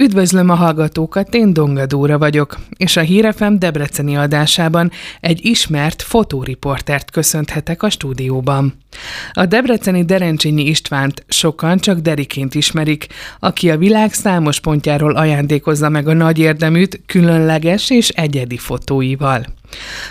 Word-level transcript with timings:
Üdvözlöm 0.00 0.48
a 0.48 0.54
hallgatókat, 0.54 1.34
én 1.34 1.52
Donga 1.52 1.86
Dóra 1.86 2.18
vagyok, 2.18 2.58
és 2.76 2.96
a 2.96 3.00
Hírefem 3.00 3.58
Debreceni 3.58 4.16
adásában 4.16 4.90
egy 5.20 5.44
ismert 5.44 6.02
fotóriportert 6.02 7.10
köszönthetek 7.10 7.82
a 7.82 7.90
stúdióban. 7.90 8.74
A 9.32 9.46
debreceni 9.46 10.04
Derencsényi 10.04 10.66
Istvánt 10.66 11.24
sokan 11.28 11.78
csak 11.78 11.98
Deriként 11.98 12.54
ismerik, 12.54 13.06
aki 13.40 13.70
a 13.70 13.78
világ 13.78 14.12
számos 14.12 14.60
pontjáról 14.60 15.16
ajándékozza 15.16 15.88
meg 15.88 16.08
a 16.08 16.12
nagy 16.12 16.38
érdeműt 16.38 17.00
különleges 17.06 17.90
és 17.90 18.08
egyedi 18.08 18.56
fotóival. 18.56 19.46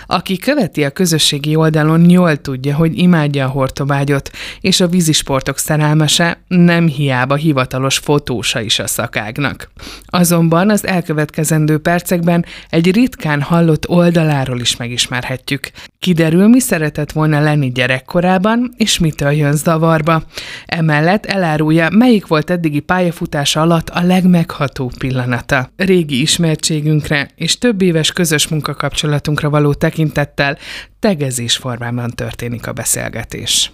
Aki 0.06 0.38
követi 0.38 0.84
a 0.84 0.90
közösségi 0.90 1.56
oldalon, 1.56 2.10
jól 2.10 2.36
tudja, 2.36 2.74
hogy 2.74 2.98
imádja 2.98 3.44
a 3.44 3.48
hortobágyot, 3.48 4.30
és 4.60 4.80
a 4.80 4.88
vízisportok 4.88 5.58
szerelmese 5.58 6.42
nem 6.48 6.86
hiába 6.86 7.34
hivatalos 7.34 7.98
fotósa 7.98 8.60
is 8.60 8.78
a 8.78 8.86
szakágnak. 8.86 9.70
Azonban 10.06 10.70
az 10.70 10.86
elkövetkezendő 10.86 11.78
percekben 11.78 12.44
egy 12.68 12.92
ritkán 12.92 13.42
hallott 13.42 13.88
oldaláról 13.88 14.60
is 14.60 14.76
megismerhetjük. 14.76 15.70
Kiderül, 15.98 16.48
mi 16.48 16.60
szeretett 16.60 17.12
volna 17.12 17.40
lenni 17.40 17.72
gyerekkorában, 17.72 18.74
és 18.76 18.98
mitől 18.98 19.30
jön 19.30 19.56
zavarba. 19.56 20.22
Emellett 20.66 21.26
elárulja, 21.26 21.88
melyik 21.90 22.26
volt 22.26 22.50
eddigi 22.50 22.80
pályafutása 22.80 23.60
alatt 23.60 23.88
a 23.88 24.02
legmegható 24.02 24.92
pillanata. 24.98 25.70
Régi 25.76 26.20
ismertségünkre 26.20 27.30
és 27.34 27.58
több 27.58 27.82
éves 27.82 28.12
közös 28.12 28.48
munkakapcsolatunkra 28.48 29.49
való 29.50 29.74
tekintettel 29.74 30.58
tegezés 30.98 31.56
formában 31.56 32.10
történik 32.10 32.66
a 32.66 32.72
beszélgetés. 32.72 33.72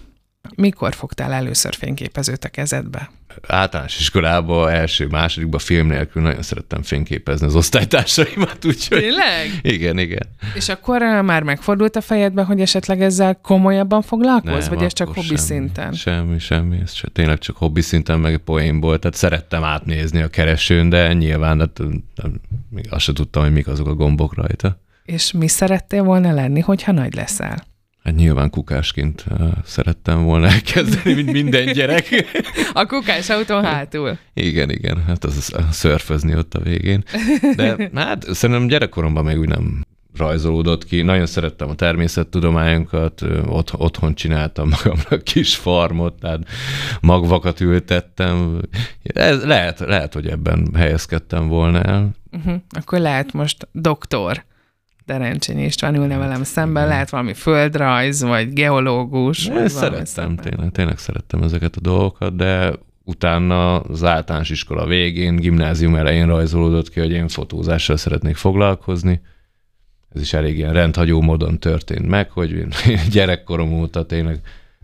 Mikor 0.55 0.95
fogtál 0.95 1.33
először 1.33 1.75
fényképezőt 1.75 2.45
a 2.45 2.49
kezedbe? 2.49 3.09
Általános 3.47 3.99
iskolában, 3.99 4.69
első, 4.69 5.07
másodikban 5.07 5.59
film 5.59 5.87
nélkül 5.87 6.21
nagyon 6.21 6.41
szerettem 6.41 6.81
fényképezni 6.83 7.45
az 7.45 7.55
osztálytársaimat, 7.55 8.65
úgyhogy... 8.65 8.99
Tényleg? 8.99 9.59
Igen, 9.61 9.97
igen. 9.97 10.27
És 10.55 10.69
akkor 10.69 11.01
már 11.01 11.43
megfordult 11.43 11.95
a 11.95 12.01
fejedbe, 12.01 12.43
hogy 12.43 12.61
esetleg 12.61 13.01
ezzel 13.01 13.39
komolyabban 13.41 14.01
foglalkozz, 14.01 14.67
vagy 14.67 14.83
ez 14.83 14.93
csak 14.93 15.07
hobbi 15.07 15.21
semmi, 15.21 15.39
szinten? 15.39 15.93
Semmi, 15.93 16.39
semmi, 16.39 16.79
ez 16.83 16.91
csak, 16.91 17.11
tényleg 17.11 17.37
csak 17.37 17.57
hobbi 17.57 17.81
szinten, 17.81 18.19
meg 18.19 18.37
poénból, 18.37 18.99
tehát 18.99 19.17
szerettem 19.17 19.63
átnézni 19.63 20.21
a 20.21 20.27
keresőn, 20.27 20.89
de 20.89 21.13
nyilván 21.13 21.59
hát, 21.59 21.79
nem, 22.15 22.41
még 22.69 22.85
azt 22.89 23.03
sem 23.03 23.13
tudtam, 23.13 23.43
hogy 23.43 23.51
mik 23.51 23.67
azok 23.67 23.87
a 23.87 23.93
gombok 23.93 24.33
rajta. 24.33 24.79
És 25.07 25.31
mi 25.31 25.47
szerettél 25.47 26.03
volna 26.03 26.33
lenni, 26.33 26.59
hogyha 26.59 26.91
nagy 26.91 27.15
leszel? 27.15 27.63
Hát 28.03 28.15
nyilván 28.15 28.49
kukásként 28.49 29.25
szerettem 29.65 30.23
volna 30.23 30.47
elkezdeni, 30.47 31.13
mint 31.13 31.31
minden 31.31 31.73
gyerek. 31.73 32.25
A 32.73 32.85
kukás 32.85 33.29
autón 33.29 33.63
hátul. 33.63 34.17
Igen, 34.33 34.69
igen, 34.69 35.03
hát 35.03 35.23
az 35.23 35.53
szörfözni 35.71 36.35
ott 36.35 36.53
a 36.53 36.59
végén. 36.59 37.03
De 37.55 37.89
hát 37.95 38.25
szerintem 38.33 38.67
gyerekkoromban 38.67 39.23
még 39.23 39.39
úgy 39.39 39.47
nem 39.47 39.85
rajzolódott 40.17 40.85
ki. 40.85 41.01
Nagyon 41.01 41.25
szerettem 41.25 41.69
a 41.69 41.75
természettudományokat, 41.75 43.21
ott, 43.45 43.73
otthon 43.73 44.15
csináltam 44.15 44.69
magamra 44.69 45.17
kis 45.23 45.55
farmot, 45.55 46.19
tehát 46.19 46.47
magvakat 47.01 47.59
ültettem. 47.59 48.61
Ez 49.03 49.43
lehet, 49.43 49.79
lehet, 49.79 50.13
hogy 50.13 50.27
ebben 50.27 50.69
helyezkedtem 50.75 51.47
volna 51.47 51.81
el. 51.81 52.09
Uh-huh. 52.31 52.55
Akkor 52.69 52.99
lehet 52.99 53.33
most 53.33 53.67
doktor. 53.71 54.45
Derencsényi 55.07 55.63
István 55.63 55.95
ülne 55.95 56.17
velem 56.17 56.43
szemben, 56.43 56.87
lehet 56.87 57.09
valami 57.09 57.33
földrajz, 57.33 58.21
vagy 58.21 58.53
geológus. 58.53 59.47
Vagy 59.47 59.69
szerettem, 59.69 60.35
tényleg, 60.35 60.71
tényleg 60.71 60.97
szerettem 60.97 61.43
ezeket 61.43 61.75
a 61.75 61.79
dolgokat, 61.79 62.35
de 62.35 62.73
utána 63.03 63.79
az 63.79 64.03
általános 64.03 64.49
iskola 64.49 64.85
végén, 64.85 65.35
gimnázium 65.35 65.95
elején 65.95 66.27
rajzolódott 66.27 66.89
ki, 66.89 66.99
hogy 66.99 67.11
én 67.11 67.27
fotózással 67.27 67.97
szeretnék 67.97 68.35
foglalkozni. 68.35 69.21
Ez 70.15 70.21
is 70.21 70.33
elég 70.33 70.57
ilyen 70.57 70.73
rendhagyó 70.73 71.21
módon 71.21 71.59
történt 71.59 72.07
meg, 72.07 72.31
hogy 72.31 72.51
én 72.51 72.69
gyerekkorom 73.11 73.73
óta 73.73 74.05
tényleg 74.05 74.39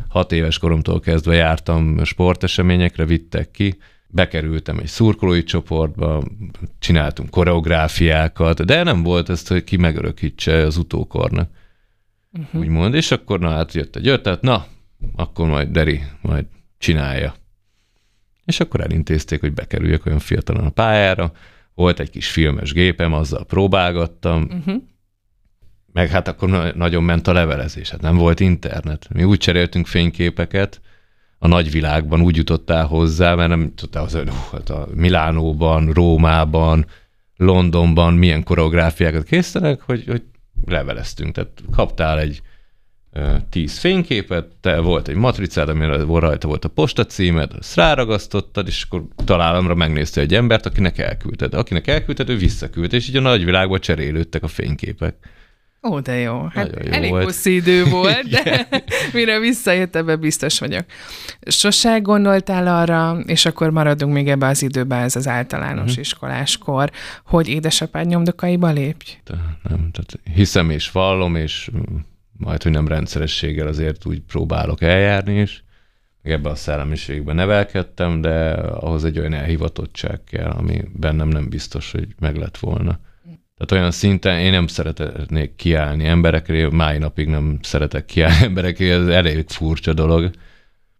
hat 0.07 0.31
éves 0.31 0.57
koromtól 0.57 1.00
kezdve 1.00 1.35
jártam 1.35 2.03
sporteseményekre, 2.03 3.06
vittek 3.06 3.51
ki, 3.51 3.78
bekerültem 4.13 4.79
egy 4.79 4.88
szurkolói 4.88 5.44
csoportba, 5.44 6.24
csináltunk 6.79 7.29
koreográfiákat, 7.29 8.66
de 8.66 8.84
nem 8.84 9.03
volt 9.03 9.29
ezt, 9.29 9.47
hogy 9.47 9.63
ki 9.63 9.78
megörökítse 9.78 10.56
az 10.56 10.78
utókornak. 10.78 11.50
Uh-huh. 12.31 12.62
Úgymond, 12.62 12.94
és 12.94 13.12
akkor 13.12 13.40
na 13.40 13.50
hát 13.50 13.74
jött 13.74 13.96
egy 13.96 14.07
ötlet, 14.07 14.41
na, 14.41 14.66
akkor 15.16 15.47
majd 15.47 15.69
Deri 15.69 16.01
majd 16.22 16.46
csinálja. 16.78 17.35
És 18.46 18.59
akkor 18.59 18.81
elintézték, 18.81 19.40
hogy 19.40 19.53
bekerüljek 19.53 20.06
olyan 20.06 20.19
fiatalon 20.19 20.66
a 20.66 20.69
pályára, 20.69 21.31
volt 21.74 22.00
egy 22.00 22.09
kis 22.09 22.30
filmes 22.30 22.74
gépem, 22.74 23.13
azzal 23.13 23.45
próbálgattam, 23.45 24.44
uh-huh. 24.44 24.81
meg 25.94 26.09
hát 26.09 26.28
akkor 26.28 26.50
na- 26.50 26.75
nagyon 26.75 27.03
ment 27.03 27.28
a 27.28 27.34
levelezés, 27.34 27.90
hát 27.90 28.01
nem 28.01 28.18
volt 28.18 28.40
internet. 28.40 29.07
Mi 29.13 29.24
úgy 29.24 29.40
cseréltünk 29.40 29.88
fényképeket, 29.88 30.81
a 31.43 31.47
nagyvilágban 31.47 32.21
úgy 32.21 32.35
jutottál 32.35 32.85
hozzá, 32.85 33.35
mert 33.35 33.49
nem 33.49 33.73
tudtál 33.75 34.03
hozzá, 34.03 34.23
hát 34.51 34.69
a 34.69 34.87
Milánóban, 34.93 35.91
Rómában, 35.91 36.85
Londonban 37.37 38.13
milyen 38.13 38.43
koreográfiákat 38.43 39.23
készítenek, 39.23 39.81
hogy, 39.81 40.03
hogy 40.07 40.21
leveleztünk. 40.65 41.33
Tehát 41.33 41.63
kaptál 41.71 42.19
egy 42.19 42.41
tíz 43.49 43.77
fényképet, 43.77 44.47
te 44.61 44.79
volt 44.79 45.07
egy 45.07 45.15
matricád, 45.15 45.69
amire 45.69 45.97
rajta 46.19 46.47
volt 46.47 46.65
a 46.65 46.69
postacímed, 46.69 47.51
azt 47.57 47.75
ráragasztottad, 47.75 48.67
és 48.67 48.83
akkor 48.83 49.03
találamra 49.25 49.75
megnézte 49.75 50.21
egy 50.21 50.33
embert, 50.33 50.65
akinek 50.65 50.97
elküldted. 50.97 51.53
Akinek 51.53 51.87
elküldted, 51.87 52.29
ő 52.29 52.37
visszaküldte, 52.37 52.95
és 52.95 53.09
így 53.09 53.17
a 53.17 53.21
nagyvilágban 53.21 53.79
cserélődtek 53.79 54.43
a 54.43 54.47
fényképek. 54.47 55.15
Ó, 55.83 55.99
de 55.99 56.13
jó. 56.13 56.47
Hát 56.53 56.85
jó 56.85 56.91
elég 56.91 57.09
volt. 57.09 57.23
hosszú 57.23 57.49
idő 57.49 57.83
volt, 57.83 58.29
de 58.29 58.67
mire 59.13 59.39
visszajött, 59.39 59.95
ebbe 59.95 60.16
biztos 60.16 60.59
vagyok. 60.59 60.85
Sose 61.41 61.99
gondoltál 61.99 62.67
arra, 62.67 63.19
és 63.25 63.45
akkor 63.45 63.69
maradunk 63.69 64.13
még 64.13 64.29
ebbe 64.29 64.47
az 64.47 64.61
időbe, 64.61 64.95
ez 64.95 65.16
az 65.16 65.27
általános 65.27 65.83
uh-huh. 65.83 65.99
iskoláskor, 65.99 66.91
hogy 67.25 67.47
édesapád 67.47 68.07
nyomdokaiba 68.07 68.69
lépj? 68.69 69.11
De 69.23 69.33
nem, 69.69 69.91
tehát 69.91 70.19
hiszem 70.33 70.69
és 70.69 70.91
vallom, 70.91 71.35
és 71.35 71.69
majd, 72.38 72.63
hogy 72.63 72.71
nem 72.71 72.88
rendszerességgel 72.88 73.67
azért 73.67 74.05
úgy 74.05 74.21
próbálok 74.21 74.81
eljárni 74.81 75.39
is. 75.39 75.63
Meg 76.21 76.33
ebbe 76.33 76.50
a 76.50 76.55
szellemiségbe 76.55 77.33
nevelkedtem, 77.33 78.21
de 78.21 78.51
ahhoz 78.53 79.05
egy 79.05 79.19
olyan 79.19 79.33
elhivatottság 79.33 80.23
kell, 80.23 80.50
ami 80.50 80.81
bennem 80.94 81.27
nem 81.27 81.50
biztos, 81.50 81.91
hogy 81.91 82.07
meg 82.19 82.35
lett 82.35 82.57
volna. 82.57 83.00
Tehát 83.57 83.71
olyan 83.71 83.91
szinten 83.91 84.39
én 84.39 84.51
nem 84.51 84.67
szeretnék 84.67 85.55
kiállni 85.55 86.05
emberekre, 86.05 86.69
máj 86.69 86.97
napig 86.97 87.27
nem 87.27 87.59
szeretek 87.61 88.05
kiállni 88.05 88.43
emberekre, 88.43 88.93
ez 88.93 89.07
elég 89.07 89.49
furcsa 89.49 89.93
dolog, 89.93 90.31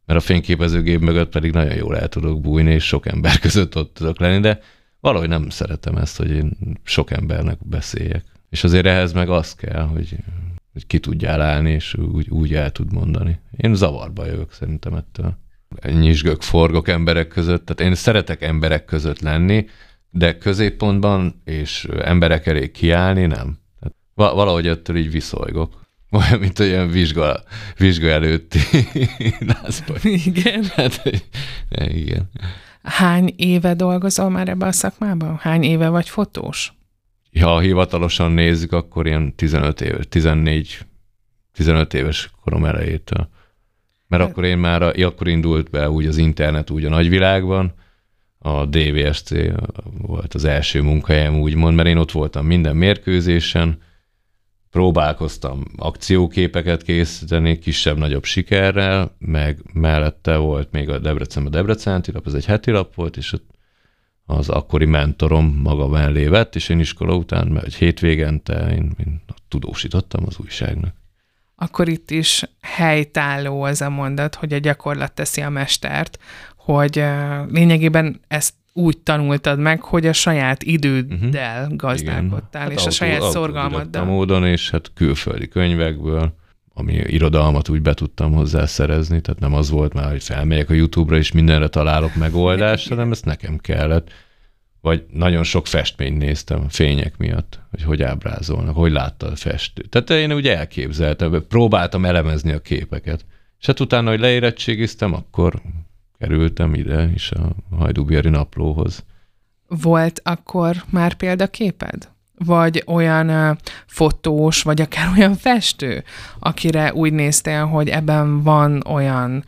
mert 0.06 0.20
a 0.20 0.24
fényképezőgép 0.24 1.00
mögött 1.00 1.32
pedig 1.32 1.52
nagyon 1.52 1.76
jól 1.76 1.98
el 1.98 2.08
tudok 2.08 2.42
bújni, 2.42 2.72
és 2.72 2.84
sok 2.84 3.08
ember 3.08 3.40
között 3.46 3.76
ott 3.76 3.94
tudok 3.94 4.20
lenni, 4.20 4.40
de 4.40 4.60
valahogy 5.00 5.30
nem 5.30 5.50
szeretem 5.50 5.98
ezt, 5.98 6.18
hogy 6.18 6.30
én 6.30 6.58
sok 6.84 7.12
embernek 7.12 7.68
beszéljek. 7.68 8.24
És 8.50 8.64
azért 8.64 8.86
ehhez 8.86 9.14
meg 9.14 9.30
az 9.30 9.56
kell, 9.56 9.82
hogy, 9.82 10.16
hogy 10.74 10.88
ki 10.88 11.00
tudjál 11.00 11.42
állni, 11.42 11.72
és 11.72 11.94
úgy, 11.96 12.30
úgy 12.30 12.54
el 12.54 12.72
tud 12.72 12.94
mondani. 12.94 13.40
Én 13.58 13.76
zavarba 13.76 14.26
jövök 14.26 14.52
szerintem 14.52 14.94
ettől. 14.94 15.38
Nyisgök, 15.84 16.42
forgok 16.42 16.88
emberek 16.88 17.28
között, 17.28 17.66
tehát 17.66 17.92
én 17.92 17.96
szeretek 17.96 18.42
emberek 18.42 18.86
között 18.86 19.20
lenni, 19.20 19.66
de 20.16 20.38
középpontban 20.38 21.42
és 21.46 21.88
emberek 22.04 22.48
elé 22.48 22.72
kiállni 22.72 23.26
nem. 23.26 23.58
Tehát 23.80 23.96
valahogy 24.36 24.68
ettől 24.68 24.96
így 24.96 25.12
viszolygok. 25.12 25.82
Olyan, 26.12 26.40
mint 26.40 26.60
olyan 26.60 26.90
vizsga, 26.90 27.44
vizsga 27.78 28.08
előtti 28.08 28.60
lázban. 29.54 29.98
Igen. 30.02 30.64
Hát, 30.76 31.02
igen. 31.70 32.30
Hány 32.84 33.34
éve 33.36 33.74
dolgozol 33.74 34.30
már 34.30 34.50
ebben 34.50 34.68
a 34.68 34.72
szakmában? 34.72 35.38
Hány 35.38 35.64
éve 35.64 35.90
vagy 35.90 36.10
fotós? 36.10 36.74
Ha 37.42 37.60
hivatalosan 37.60 38.32
nézzük, 38.32 38.72
akkor 38.72 39.08
ilyen 39.08 39.36
15 39.36 39.82
éves, 39.82 40.06
14, 40.10 40.78
15 41.54 41.94
éves 41.94 42.32
korom 42.42 42.66
elejétől. 42.66 43.30
Mert 44.08 44.24
akkor 44.24 44.44
én 44.44 44.58
már, 44.58 44.82
akkor 44.82 45.28
indult 45.28 45.70
be 45.70 45.90
úgy 45.90 46.06
az 46.06 46.18
internet 46.18 46.70
úgy 46.70 46.86
a 46.86 46.90
nagyvilágban, 46.90 47.74
a 48.46 48.66
DVSC 48.66 49.30
volt 49.98 50.34
az 50.34 50.44
első 50.44 50.82
munkahelyem, 50.82 51.40
úgymond, 51.40 51.76
mert 51.76 51.88
én 51.88 51.98
ott 51.98 52.12
voltam 52.12 52.46
minden 52.46 52.76
mérkőzésen, 52.76 53.82
próbálkoztam 54.70 55.64
akcióképeket 55.76 56.84
készíteni, 56.84 57.60
kisebb-nagyobb 57.60 58.24
sikerrel, 58.24 59.16
meg 59.20 59.60
mellette 59.74 60.38
volt 60.38 60.72
még 60.72 60.90
a 60.90 61.00
Debrecen 61.00 61.46
a 61.46 61.50
Debrecen 61.50 62.04
lap, 62.14 62.28
ez 62.28 62.34
egy 62.34 62.46
heti 62.46 62.72
lap 62.72 62.96
volt, 62.96 63.18
és 63.18 63.34
ott 63.34 63.50
az 64.26 64.50
akkori 64.50 64.86
mentorom 64.86 65.60
maga 65.64 65.88
mellé 65.88 66.26
vett, 66.26 66.56
és 66.56 66.70
én 66.70 66.80
iskola 66.80 67.16
után, 67.16 67.48
mert 67.48 67.66
egy 67.66 67.76
hétvégente 67.76 68.72
én, 68.72 68.92
én 69.06 69.22
tudósítottam 69.48 70.24
az 70.28 70.38
újságnak. 70.40 70.94
Akkor 71.56 71.88
itt 71.88 72.12
is 72.12 72.44
helytálló 72.62 73.62
az 73.64 73.82
a 73.82 73.90
mondat, 73.90 74.36
hogy 74.36 74.54
a 74.54 74.58
gyakorlat 74.58 75.14
teszi 75.14 75.42
a 75.42 75.50
mestert, 75.50 76.20
hogy 76.64 77.04
lényegében 77.50 78.20
ezt 78.28 78.54
úgy 78.74 78.98
tanultad 78.98 79.60
meg, 79.60 79.82
hogy 79.82 80.06
a 80.06 80.14
saját 80.14 80.64
időddel 80.64 81.62
uh-huh. 81.62 81.78
gazdálkodtál, 81.78 82.62
hát 82.62 82.72
és 82.72 82.86
a 82.86 82.90
saját 82.90 83.22
szorgalmaddal. 83.22 84.06
módon, 84.06 84.46
és 84.46 84.70
hát 84.70 84.92
külföldi 84.94 85.48
könyvekből, 85.48 86.34
ami 86.74 86.94
irodalmat 86.94 87.70
úgy 87.70 87.82
be 87.82 87.94
tudtam 87.94 88.34
hozzá 88.34 88.66
szerezni, 88.66 89.22
tehát 89.22 89.40
nem 89.40 89.54
az 89.54 89.70
volt 89.70 89.94
már, 89.94 90.10
hogy 90.10 90.24
felmegyek 90.24 90.70
a 90.70 90.74
YouTube-ra, 90.74 91.18
és 91.18 91.32
mindenre 91.32 91.68
találok 91.68 92.16
megoldást, 92.16 92.90
hanem 92.94 93.12
ezt 93.12 93.26
nekem 93.26 93.58
kellett. 93.58 94.12
Vagy 94.82 95.06
nagyon 95.12 95.44
sok 95.44 95.68
festményt 95.68 96.18
néztem 96.18 96.70
fények 96.70 97.18
miatt, 97.18 97.60
hogy 97.70 97.84
hogy 97.84 98.02
ábrázolnak, 98.02 98.76
hogy 98.76 98.92
látta 98.92 99.28
a 99.28 99.36
festő. 99.36 99.82
Tehát 99.82 100.10
én 100.10 100.34
úgy 100.34 100.48
elképzeltem, 100.48 101.46
próbáltam 101.48 102.06
elemezni 102.06 102.52
a 102.52 102.60
képeket. 102.60 103.26
És 103.60 103.66
hát 103.66 103.80
utána, 103.80 104.10
hogy 104.10 104.20
leérettségiztem, 104.20 105.14
akkor 105.14 105.62
kerültem 106.24 106.74
ide 106.74 107.10
is 107.14 107.32
a 107.32 107.56
Hajdúbéri 107.78 108.30
naplóhoz. 108.30 109.04
Volt 109.68 110.22
akkor 110.24 110.76
már 110.90 111.14
példaképed? 111.14 112.12
Vagy 112.38 112.84
olyan 112.88 113.30
uh, 113.30 113.58
fotós, 113.86 114.62
vagy 114.62 114.82
akár 114.82 115.08
olyan 115.18 115.36
festő, 115.36 116.04
akire 116.40 116.94
úgy 116.94 117.14
néztél, 117.14 117.66
hogy 117.66 117.90
ebben 117.90 118.44
van 118.44 118.84
olyan 118.88 119.44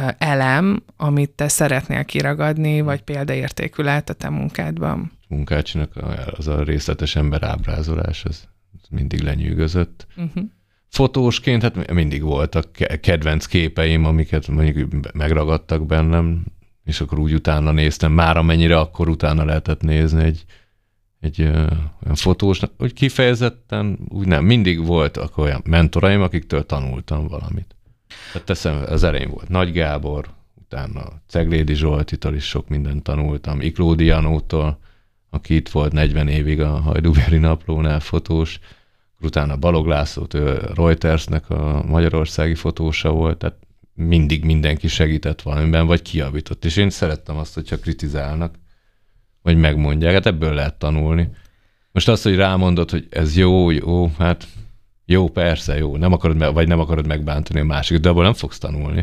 uh, 0.00 0.08
elem, 0.18 0.82
amit 0.96 1.30
te 1.30 1.48
szeretnél 1.48 2.04
kiragadni, 2.04 2.80
vagy 2.80 3.02
példaértékű 3.02 3.82
lehet 3.82 4.10
a 4.10 4.12
te 4.12 4.28
munkádban? 4.28 5.12
Munkácsinak 5.28 5.92
az 6.36 6.48
a 6.48 6.62
részletes 6.62 7.16
ember 7.16 7.42
ábrázolás, 7.42 8.24
az 8.24 8.48
mindig 8.90 9.20
lenyűgözött. 9.20 10.06
Uh-huh 10.16 10.44
fotósként 10.88 11.62
hát 11.62 11.92
mindig 11.92 12.22
voltak 12.22 12.70
kedvenc 13.00 13.46
képeim, 13.46 14.04
amiket 14.04 14.48
mondjuk 14.48 14.92
megragadtak 15.12 15.86
bennem, 15.86 16.44
és 16.84 17.00
akkor 17.00 17.18
úgy 17.18 17.34
utána 17.34 17.72
néztem, 17.72 18.12
már 18.12 18.36
amennyire 18.36 18.78
akkor 18.78 19.08
utána 19.08 19.44
lehetett 19.44 19.82
nézni 19.82 20.24
egy, 20.24 20.44
egy 21.20 21.40
ö, 21.40 21.66
olyan 22.04 22.14
fotós, 22.14 22.60
hogy 22.78 22.92
kifejezetten 22.92 23.98
úgy 24.08 24.26
nem, 24.26 24.44
mindig 24.44 24.86
voltak 24.86 25.38
olyan 25.38 25.62
mentoraim, 25.64 26.22
akiktől 26.22 26.66
tanultam 26.66 27.26
valamit. 27.26 27.76
Tehát 28.32 28.46
teszem, 28.46 28.84
az 28.86 29.02
elején 29.02 29.30
volt 29.30 29.48
Nagy 29.48 29.72
Gábor, 29.72 30.28
utána 30.54 31.02
Ceglédi 31.26 31.74
Zsoltitól 31.74 32.34
is 32.34 32.44
sok 32.44 32.68
mindent 32.68 33.02
tanultam, 33.02 33.60
Iklódi 33.60 34.04
Janótól, 34.04 34.78
aki 35.30 35.54
itt 35.54 35.68
volt 35.68 35.92
40 35.92 36.28
évig 36.28 36.60
a 36.60 36.80
Hajdúberi 36.80 37.38
naplónál 37.38 38.00
fotós, 38.00 38.58
utána 39.20 39.56
Balog 39.56 39.86
László, 39.86 40.26
Reutersnek 40.74 41.50
a 41.50 41.82
magyarországi 41.86 42.54
fotósa 42.54 43.10
volt, 43.10 43.38
tehát 43.38 43.56
mindig 43.94 44.44
mindenki 44.44 44.88
segített 44.88 45.42
valamiben, 45.42 45.86
vagy 45.86 46.02
kiavított. 46.02 46.64
És 46.64 46.76
én 46.76 46.90
szerettem 46.90 47.36
azt, 47.36 47.54
hogyha 47.54 47.78
kritizálnak, 47.78 48.54
vagy 49.42 49.56
megmondják, 49.56 50.12
hát 50.12 50.26
ebből 50.26 50.54
lehet 50.54 50.78
tanulni. 50.78 51.30
Most 51.92 52.08
azt, 52.08 52.22
hogy 52.22 52.36
rámondod, 52.36 52.90
hogy 52.90 53.06
ez 53.10 53.36
jó, 53.36 53.70
jó, 53.70 54.12
hát 54.18 54.46
jó, 55.04 55.28
persze, 55.28 55.76
jó, 55.76 55.96
nem 55.96 56.12
akarod, 56.12 56.52
vagy 56.52 56.68
nem 56.68 56.80
akarod 56.80 57.06
megbántani 57.06 57.60
a 57.60 57.64
másikat, 57.64 58.02
de 58.02 58.08
abból 58.08 58.22
nem 58.22 58.34
fogsz 58.34 58.58
tanulni. 58.58 59.02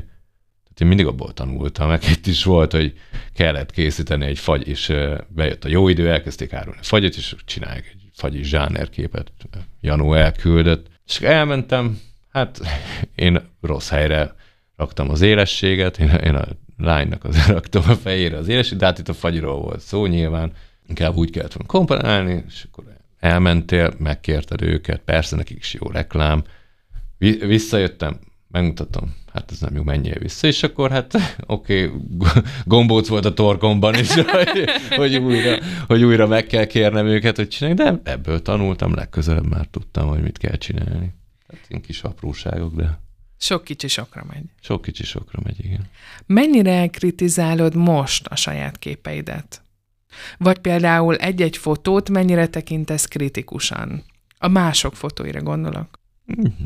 Tehát 0.64 0.82
én 0.82 0.88
mindig 0.88 1.06
abból 1.06 1.34
tanultam, 1.34 1.88
meg 1.88 2.04
itt 2.10 2.28
is 2.28 2.44
volt, 2.44 2.72
hogy 2.72 2.94
kellett 3.34 3.72
készíteni 3.72 4.26
egy 4.26 4.40
fagy, 4.40 4.68
és 4.68 4.94
bejött 5.28 5.64
a 5.64 5.68
jó 5.68 5.88
idő, 5.88 6.12
elkezdték 6.12 6.54
árulni 6.54 6.80
a 6.80 6.84
fagyot, 6.84 7.16
és 7.16 7.36
csinálják 7.46 7.95
fagyi 8.16 8.44
zsánerképet 8.44 9.32
Janó 9.82 10.14
elküldött. 10.14 10.88
És 11.08 11.20
elmentem, 11.20 12.00
hát 12.32 12.60
én 13.16 13.42
rossz 13.62 13.90
helyre 13.90 14.36
raktam 14.76 15.10
az 15.10 15.22
élességet, 15.22 16.00
én, 16.00 16.10
én 16.10 16.36
a 16.36 16.46
lánynak 16.78 17.24
az 17.24 17.48
raktam 17.48 17.84
a 17.88 17.96
fejére 17.96 18.38
az 18.38 18.48
élességet, 18.48 18.80
de 18.80 18.86
hát 18.86 19.00
itt 19.00 19.10
a 19.10 19.14
fagyiról 19.14 19.60
volt 19.62 19.80
szó 19.80 20.06
nyilván, 20.06 20.52
inkább 20.88 21.16
úgy 21.16 21.30
kellett 21.30 21.54
volna 21.54 21.72
komponálni, 21.72 22.44
és 22.48 22.66
akkor 22.72 22.84
elmentél, 23.20 23.94
megkérted 23.98 24.62
őket, 24.62 25.02
persze 25.06 25.36
nekik 25.36 25.58
is 25.58 25.74
jó 25.74 25.88
reklám, 25.88 26.44
visszajöttem, 27.40 28.20
megmutatom, 28.48 29.16
hát 29.36 29.52
ez 29.52 29.60
nem 29.60 29.76
jó, 29.76 29.84
menjél 29.84 30.20
vissza, 30.20 30.48
és 30.48 30.64
akkor 30.64 30.92
hát 30.92 31.14
oké, 31.46 31.86
okay, 31.86 32.02
gombóc 32.66 33.08
volt 33.08 33.26
a 33.26 33.34
torkomban 33.34 33.96
is, 33.96 34.14
hogy, 34.14 34.70
hogy, 34.90 35.16
újra, 35.16 35.58
hogy 35.88 36.04
újra 36.04 36.28
meg 36.28 36.46
kell 36.46 36.66
kérnem 36.66 37.06
őket, 37.06 37.36
hogy 37.36 37.48
csinálják, 37.48 38.02
de 38.02 38.12
ebből 38.12 38.42
tanultam, 38.42 38.94
legközelebb 38.94 39.48
már 39.48 39.66
tudtam, 39.72 40.08
hogy 40.08 40.22
mit 40.22 40.38
kell 40.38 40.58
csinálni. 40.58 41.14
Hát 41.48 41.60
ilyen 41.68 41.82
kis 41.82 42.02
apróságok, 42.02 42.76
de... 42.76 43.00
Sok 43.38 43.64
kicsi 43.64 43.88
sokra 43.88 44.26
megy. 44.28 44.44
Sok 44.62 44.82
kicsi 44.82 45.04
sokra 45.04 45.40
megy, 45.44 45.66
igen. 45.66 45.86
Mennyire 46.26 46.88
kritizálod 46.88 47.76
most 47.76 48.28
a 48.28 48.36
saját 48.36 48.80
képeidet? 48.80 49.62
Vagy 50.38 50.58
például 50.58 51.16
egy-egy 51.16 51.58
fotót 51.58 52.10
mennyire 52.10 52.48
tekintesz 52.48 53.06
kritikusan? 53.06 54.04
A 54.38 54.48
mások 54.48 54.96
fotóira 54.96 55.42
gondolok. 55.42 56.00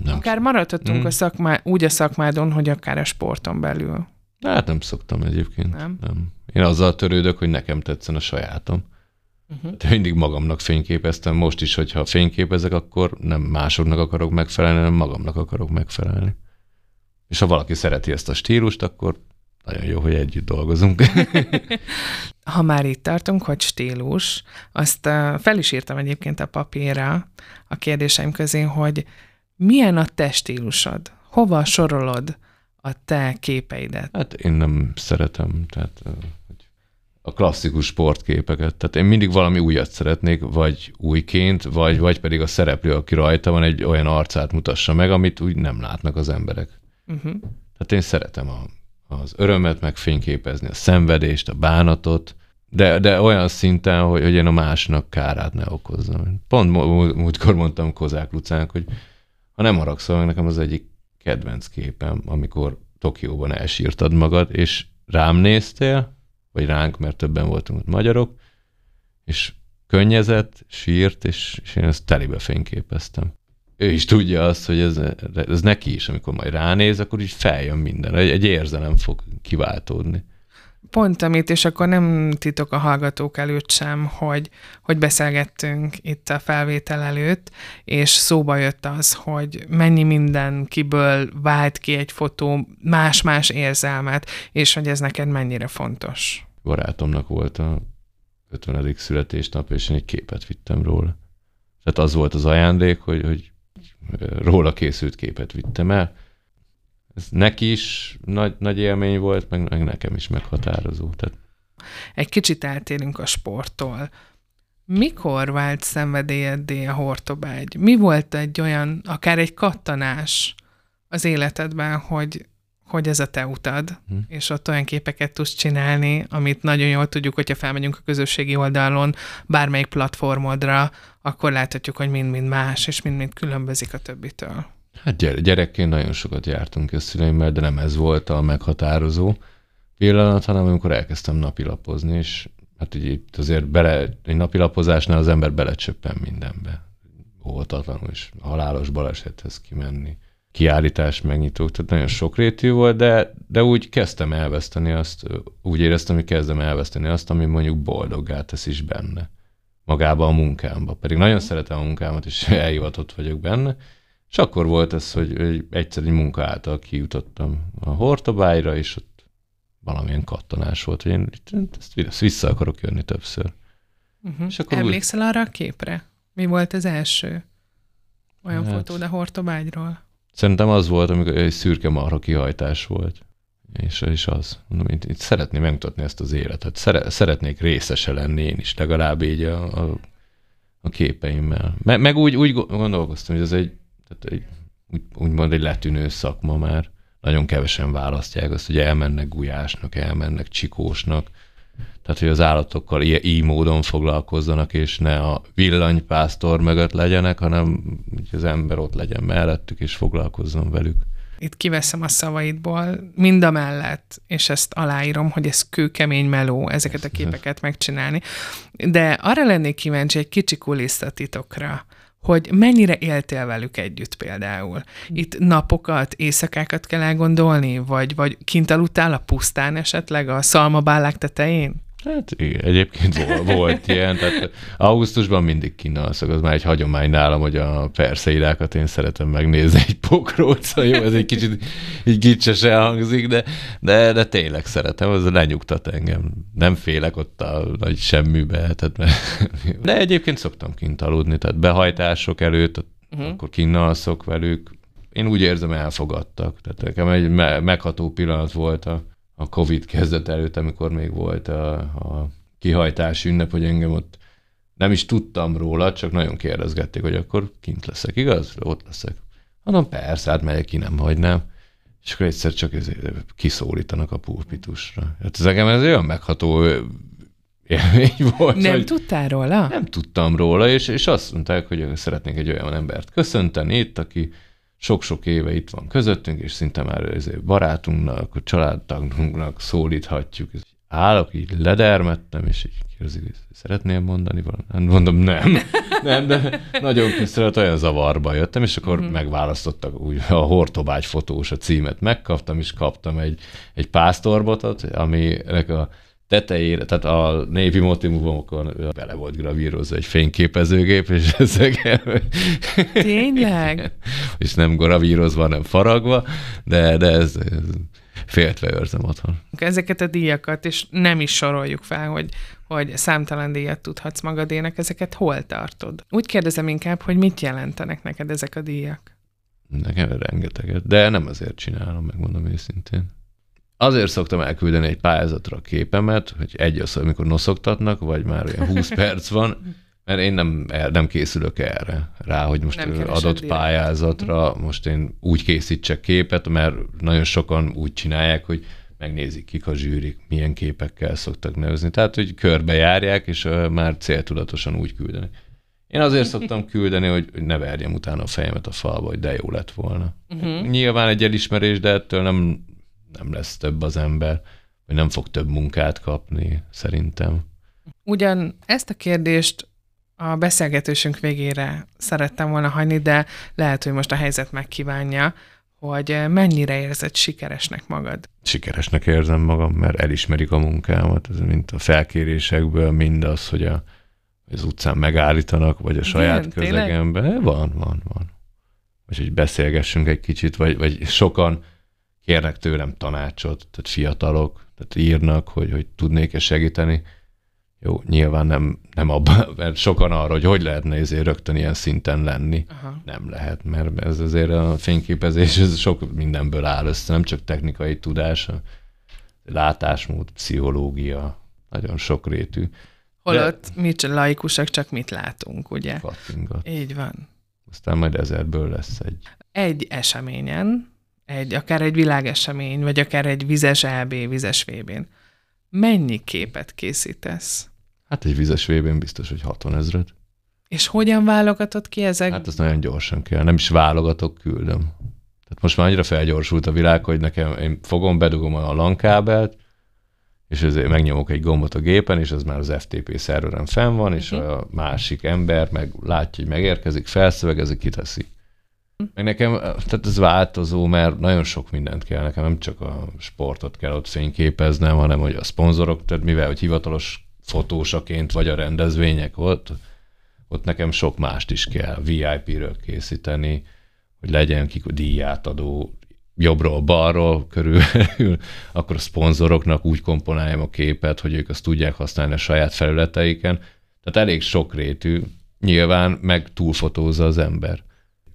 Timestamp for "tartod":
325.46-326.06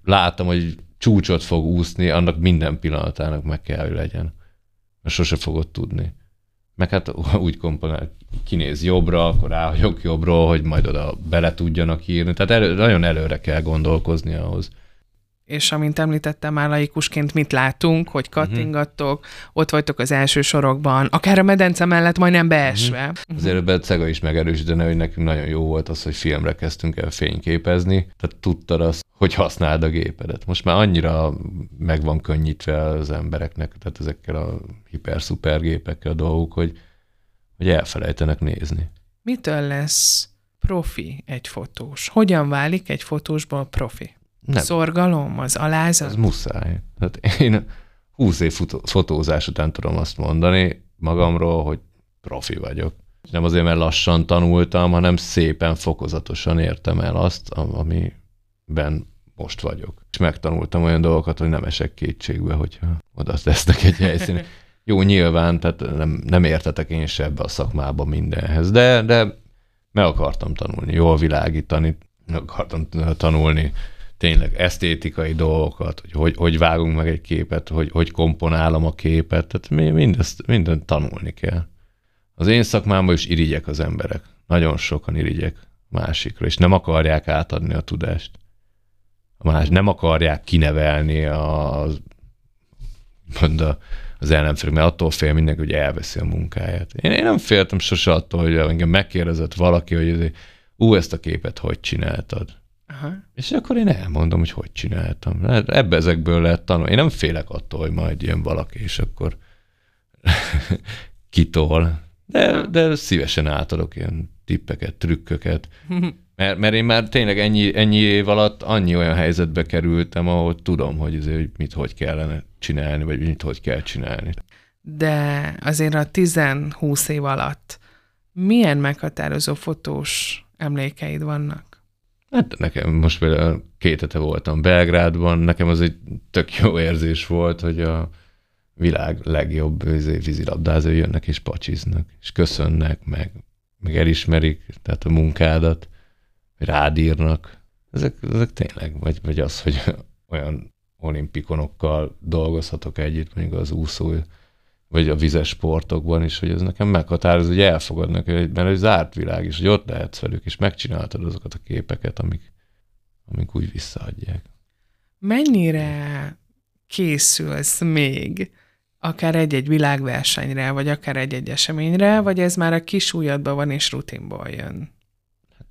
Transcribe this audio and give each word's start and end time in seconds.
Látom, 0.05 0.47
hogy 0.47 0.75
csúcsot 0.97 1.43
fog 1.43 1.65
úszni, 1.65 2.09
annak 2.09 2.37
minden 2.37 2.79
pillanatának 2.79 3.43
meg 3.43 3.61
kell, 3.61 3.85
hogy 3.85 3.95
legyen. 3.95 4.33
Mert 5.01 5.15
sose 5.15 5.35
fogod 5.35 5.67
tudni. 5.67 6.13
Meg 6.75 6.89
hát 6.89 7.11
úgy 7.45 7.57
komponál, 7.57 8.11
kinéz 8.43 8.83
jobbra, 8.83 9.27
akkor 9.27 9.49
ráhagyok 9.49 10.03
jobbról, 10.03 10.47
hogy 10.47 10.61
majd 10.61 10.87
oda 10.87 11.13
bele 11.29 11.53
tudjanak 11.53 12.07
írni. 12.07 12.33
Tehát 12.33 12.51
elő, 12.51 12.73
nagyon 12.73 13.03
előre 13.03 13.39
kell 13.39 13.61
gondolkozni 13.61 14.33
ahhoz. 14.33 14.69
És 15.45 15.71
amint 15.71 15.99
említettem 15.99 16.53
már 16.53 16.69
laikusként, 16.69 17.33
mit 17.33 17.51
látunk, 17.51 18.09
hogy 18.09 18.29
kattingattok, 18.29 19.19
uh-huh. 19.19 19.49
ott 19.53 19.69
vagytok 19.69 19.99
az 19.99 20.11
első 20.11 20.41
sorokban, 20.41 21.05
akár 21.05 21.39
a 21.39 21.43
medence 21.43 21.85
mellett 21.85 22.17
majdnem 22.17 22.47
beesve. 22.47 23.01
Uh-huh. 23.01 23.37
Azért 23.37 23.55
ebben 23.55 23.81
Cega 23.81 24.07
is 24.07 24.19
megerősítene, 24.19 24.85
hogy 24.85 24.95
nekünk 24.95 25.27
nagyon 25.27 25.45
jó 25.45 25.65
volt 25.65 25.89
az, 25.89 26.03
hogy 26.03 26.15
filmre 26.15 26.55
kezdtünk 26.55 26.97
el 26.97 27.11
fényképezni, 27.11 28.07
tehát 28.17 28.35
tudtad 28.39 28.81
azt, 28.81 29.05
hogy 29.11 29.33
használd 29.33 29.83
a 29.83 29.89
gépedet. 29.89 30.45
Most 30.45 30.63
már 30.63 30.75
annyira 30.75 31.33
meg 31.77 32.01
van 32.01 32.21
könnyítve 32.21 32.81
az 32.81 33.09
embereknek, 33.09 33.73
tehát 33.79 33.99
ezekkel 33.99 34.35
a 34.35 34.59
hiper-szuper 34.89 35.59
gépekkel 35.59 36.11
a 36.11 36.15
dolgok, 36.15 36.53
hogy, 36.53 36.79
hogy 37.57 37.69
elfelejtenek 37.69 38.39
nézni. 38.39 38.89
Mitől 39.21 39.61
lesz 39.61 40.29
profi 40.59 41.23
egy 41.25 41.47
fotós? 41.47 42.07
Hogyan 42.07 42.49
válik 42.49 42.89
egy 42.89 43.03
fotósból 43.03 43.65
profi? 43.65 44.15
Nem. 44.45 44.63
Szorgalom, 44.63 45.39
az 45.39 45.55
alázat? 45.55 46.07
Ez 46.07 46.15
muszáj. 46.15 46.79
Tehát 46.99 47.39
én 47.39 47.67
20 48.11 48.39
év 48.39 48.53
fotó- 48.53 48.81
fotózás 48.83 49.47
után 49.47 49.71
tudom 49.71 49.97
azt 49.97 50.17
mondani 50.17 50.85
magamról, 50.95 51.63
hogy 51.63 51.79
profi 52.21 52.55
vagyok. 52.55 52.93
Nem 53.31 53.43
azért, 53.43 53.63
mert 53.63 53.77
lassan 53.77 54.25
tanultam, 54.25 54.91
hanem 54.91 55.15
szépen, 55.15 55.75
fokozatosan 55.75 56.59
értem 56.59 56.99
el 56.99 57.15
azt, 57.15 57.49
am- 57.49 57.75
amiben 57.75 59.07
most 59.35 59.61
vagyok. 59.61 60.01
És 60.11 60.17
megtanultam 60.17 60.83
olyan 60.83 61.01
dolgokat, 61.01 61.39
hogy 61.39 61.49
nem 61.49 61.63
esek 61.63 61.93
kétségbe, 61.93 62.53
hogyha 62.53 62.87
oda 63.15 63.33
tesznek 63.33 63.83
egy 63.83 63.95
helyszínen. 63.95 64.43
Jó, 64.87 65.01
nyilván, 65.01 65.59
tehát 65.59 65.79
nem, 65.79 66.21
nem 66.25 66.43
értetek 66.43 66.89
én 66.89 67.05
se 67.05 67.23
ebbe 67.23 67.43
a 67.43 67.47
szakmába 67.47 68.03
mindenhez, 68.05 68.71
de, 68.71 69.01
de 69.01 69.37
meg 69.91 70.05
akartam 70.05 70.53
tanulni, 70.53 70.93
jól 70.93 71.17
világítani, 71.17 71.97
meg 72.25 72.41
akartam 72.41 72.87
tanulni 73.17 73.73
tényleg 74.25 74.55
esztétikai 74.55 75.33
dolgokat, 75.33 75.99
hogy, 75.99 76.11
hogy 76.11 76.35
hogy 76.35 76.57
vágunk 76.57 76.95
meg 76.95 77.07
egy 77.07 77.21
képet, 77.21 77.69
hogy 77.69 77.89
hogy 77.91 78.11
komponálom 78.11 78.85
a 78.85 78.93
képet, 78.93 79.47
tehát 79.47 79.69
mi- 79.69 80.03
mindezt, 80.03 80.47
mindent 80.47 80.85
tanulni 80.85 81.33
kell. 81.33 81.65
Az 82.35 82.47
én 82.47 82.63
szakmámban 82.63 83.13
is 83.13 83.25
irigyek 83.25 83.67
az 83.67 83.79
emberek. 83.79 84.23
Nagyon 84.47 84.77
sokan 84.77 85.15
irigyek 85.15 85.57
másikra, 85.89 86.45
és 86.45 86.57
nem 86.57 86.71
akarják 86.71 87.27
átadni 87.27 87.73
a 87.73 87.81
tudást. 87.81 88.31
A 89.37 89.51
más 89.51 89.67
nem 89.67 89.87
akarják 89.87 90.43
kinevelni 90.43 91.25
az, 91.25 92.01
mond 93.39 93.61
a, 93.61 93.77
az 94.19 94.31
ellenfél, 94.31 94.71
mert 94.71 94.87
attól 94.87 95.11
fél 95.11 95.33
mindenki, 95.33 95.59
hogy 95.59 95.71
elveszi 95.71 96.19
a 96.19 96.25
munkáját. 96.25 96.93
Én, 96.93 97.11
én 97.11 97.23
nem 97.23 97.37
féltem 97.37 97.79
sose 97.79 98.11
attól, 98.11 98.41
hogy 98.41 98.55
engem 98.55 98.89
megkérdezett 98.89 99.53
valaki, 99.53 99.95
hogy 99.95 100.31
ú, 100.75 100.95
ezt 100.95 101.13
a 101.13 101.19
képet 101.19 101.57
hogy 101.59 101.79
csináltad? 101.79 102.63
Aha. 102.87 103.13
És 103.33 103.51
akkor 103.51 103.77
én 103.77 103.87
elmondom, 103.87 104.39
hogy 104.39 104.51
hogy 104.51 104.71
csináltam. 104.71 105.41
Hát 105.41 105.69
Ebbe 105.69 105.95
ezekből 105.95 106.41
lehet 106.41 106.61
tanulni. 106.61 106.91
Én 106.91 106.97
nem 106.97 107.09
félek 107.09 107.49
attól, 107.49 107.79
hogy 107.79 107.91
majd 107.91 108.21
jön 108.21 108.41
valaki, 108.41 108.79
és 108.81 108.99
akkor 108.99 109.37
kitol. 111.29 112.03
De, 112.25 112.65
de 112.67 112.95
szívesen 112.95 113.47
átadok 113.47 113.95
ilyen 113.95 114.29
tippeket, 114.45 114.93
trükköket. 114.93 115.69
Mert, 116.35 116.57
mert 116.57 116.73
én 116.73 116.85
már 116.85 117.09
tényleg 117.09 117.39
ennyi, 117.39 117.75
ennyi 117.77 117.97
év 117.97 118.27
alatt 118.27 118.63
annyi 118.63 118.95
olyan 118.95 119.15
helyzetbe 119.15 119.63
kerültem, 119.63 120.27
ahol 120.27 120.55
tudom, 120.55 120.97
hogy, 120.97 121.15
azért, 121.15 121.35
hogy 121.35 121.49
mit 121.57 121.73
hogy 121.73 121.93
kellene 121.93 122.43
csinálni, 122.59 123.03
vagy 123.03 123.19
mit 123.19 123.41
hogy 123.41 123.61
kell 123.61 123.81
csinálni. 123.81 124.29
De 124.81 125.55
azért 125.59 125.93
a 125.93 126.09
10-20 126.11 127.09
év 127.09 127.23
alatt 127.23 127.79
milyen 128.31 128.77
meghatározó 128.77 129.53
fotós 129.53 130.45
emlékeid 130.57 131.23
vannak? 131.23 131.74
Hát 132.35 132.57
nekem 132.57 132.93
most 132.93 133.19
például 133.19 133.63
két 133.77 134.01
hete 134.01 134.17
voltam 134.19 134.61
Belgrádban, 134.61 135.39
nekem 135.39 135.67
az 135.67 135.81
egy 135.81 135.97
tök 136.31 136.53
jó 136.53 136.79
érzés 136.79 137.27
volt, 137.27 137.61
hogy 137.61 137.81
a 137.81 138.09
világ 138.73 139.19
legjobb 139.23 139.83
izé, 139.87 140.17
vízilabdázói 140.17 140.95
jönnek 140.95 141.27
és 141.27 141.39
pacsiznak, 141.39 142.09
és 142.21 142.31
köszönnek, 142.31 143.05
meg, 143.05 143.31
meg 143.77 143.97
elismerik, 143.97 144.65
tehát 144.81 145.03
a 145.03 145.09
munkádat, 145.09 145.89
vagy 146.57 146.67
rád 146.67 146.97
írnak. 146.97 147.57
Ezek, 147.91 148.15
ezek 148.31 148.53
tényleg, 148.53 148.99
vagy, 148.99 149.19
vagy 149.23 149.39
az, 149.39 149.61
hogy 149.61 149.81
olyan 150.29 150.73
olimpikonokkal 150.97 152.17
dolgozhatok 152.19 152.97
együtt, 152.97 153.35
mondjuk 153.35 153.59
az 153.59 153.71
úszó, 153.71 154.13
vagy 154.95 155.09
a 155.09 155.15
vizes 155.15 155.47
sportokban 155.47 156.23
is, 156.23 156.39
hogy 156.39 156.49
ez 156.49 156.61
nekem 156.61 156.87
meghatározó, 156.87 157.47
hogy 157.47 157.61
elfogadnak, 157.61 158.25
mert 158.25 158.57
egy 158.57 158.75
zárt 158.75 159.15
világ 159.15 159.45
is, 159.45 159.57
hogy 159.57 159.67
ott 159.67 159.89
lehetsz 159.89 160.19
velük, 160.19 160.45
és 160.45 160.55
megcsináltad 160.55 161.23
azokat 161.23 161.53
a 161.53 161.59
képeket, 161.63 162.19
amik, 162.19 162.53
amik 163.25 163.55
úgy 163.55 163.71
visszaadják. 163.71 164.45
Mennyire 165.19 166.37
készülsz 166.87 167.81
még 167.81 168.51
akár 168.99 169.35
egy-egy 169.35 169.67
világversenyre, 169.67 170.71
vagy 170.71 170.87
akár 170.87 171.17
egy-egy 171.17 171.49
eseményre, 171.49 172.19
vagy 172.19 172.39
ez 172.39 172.55
már 172.55 172.73
a 172.73 172.83
kis 172.83 173.13
ujjadban 173.13 173.55
van 173.55 173.71
és 173.71 173.91
rutinból 173.91 174.49
jön? 174.49 174.93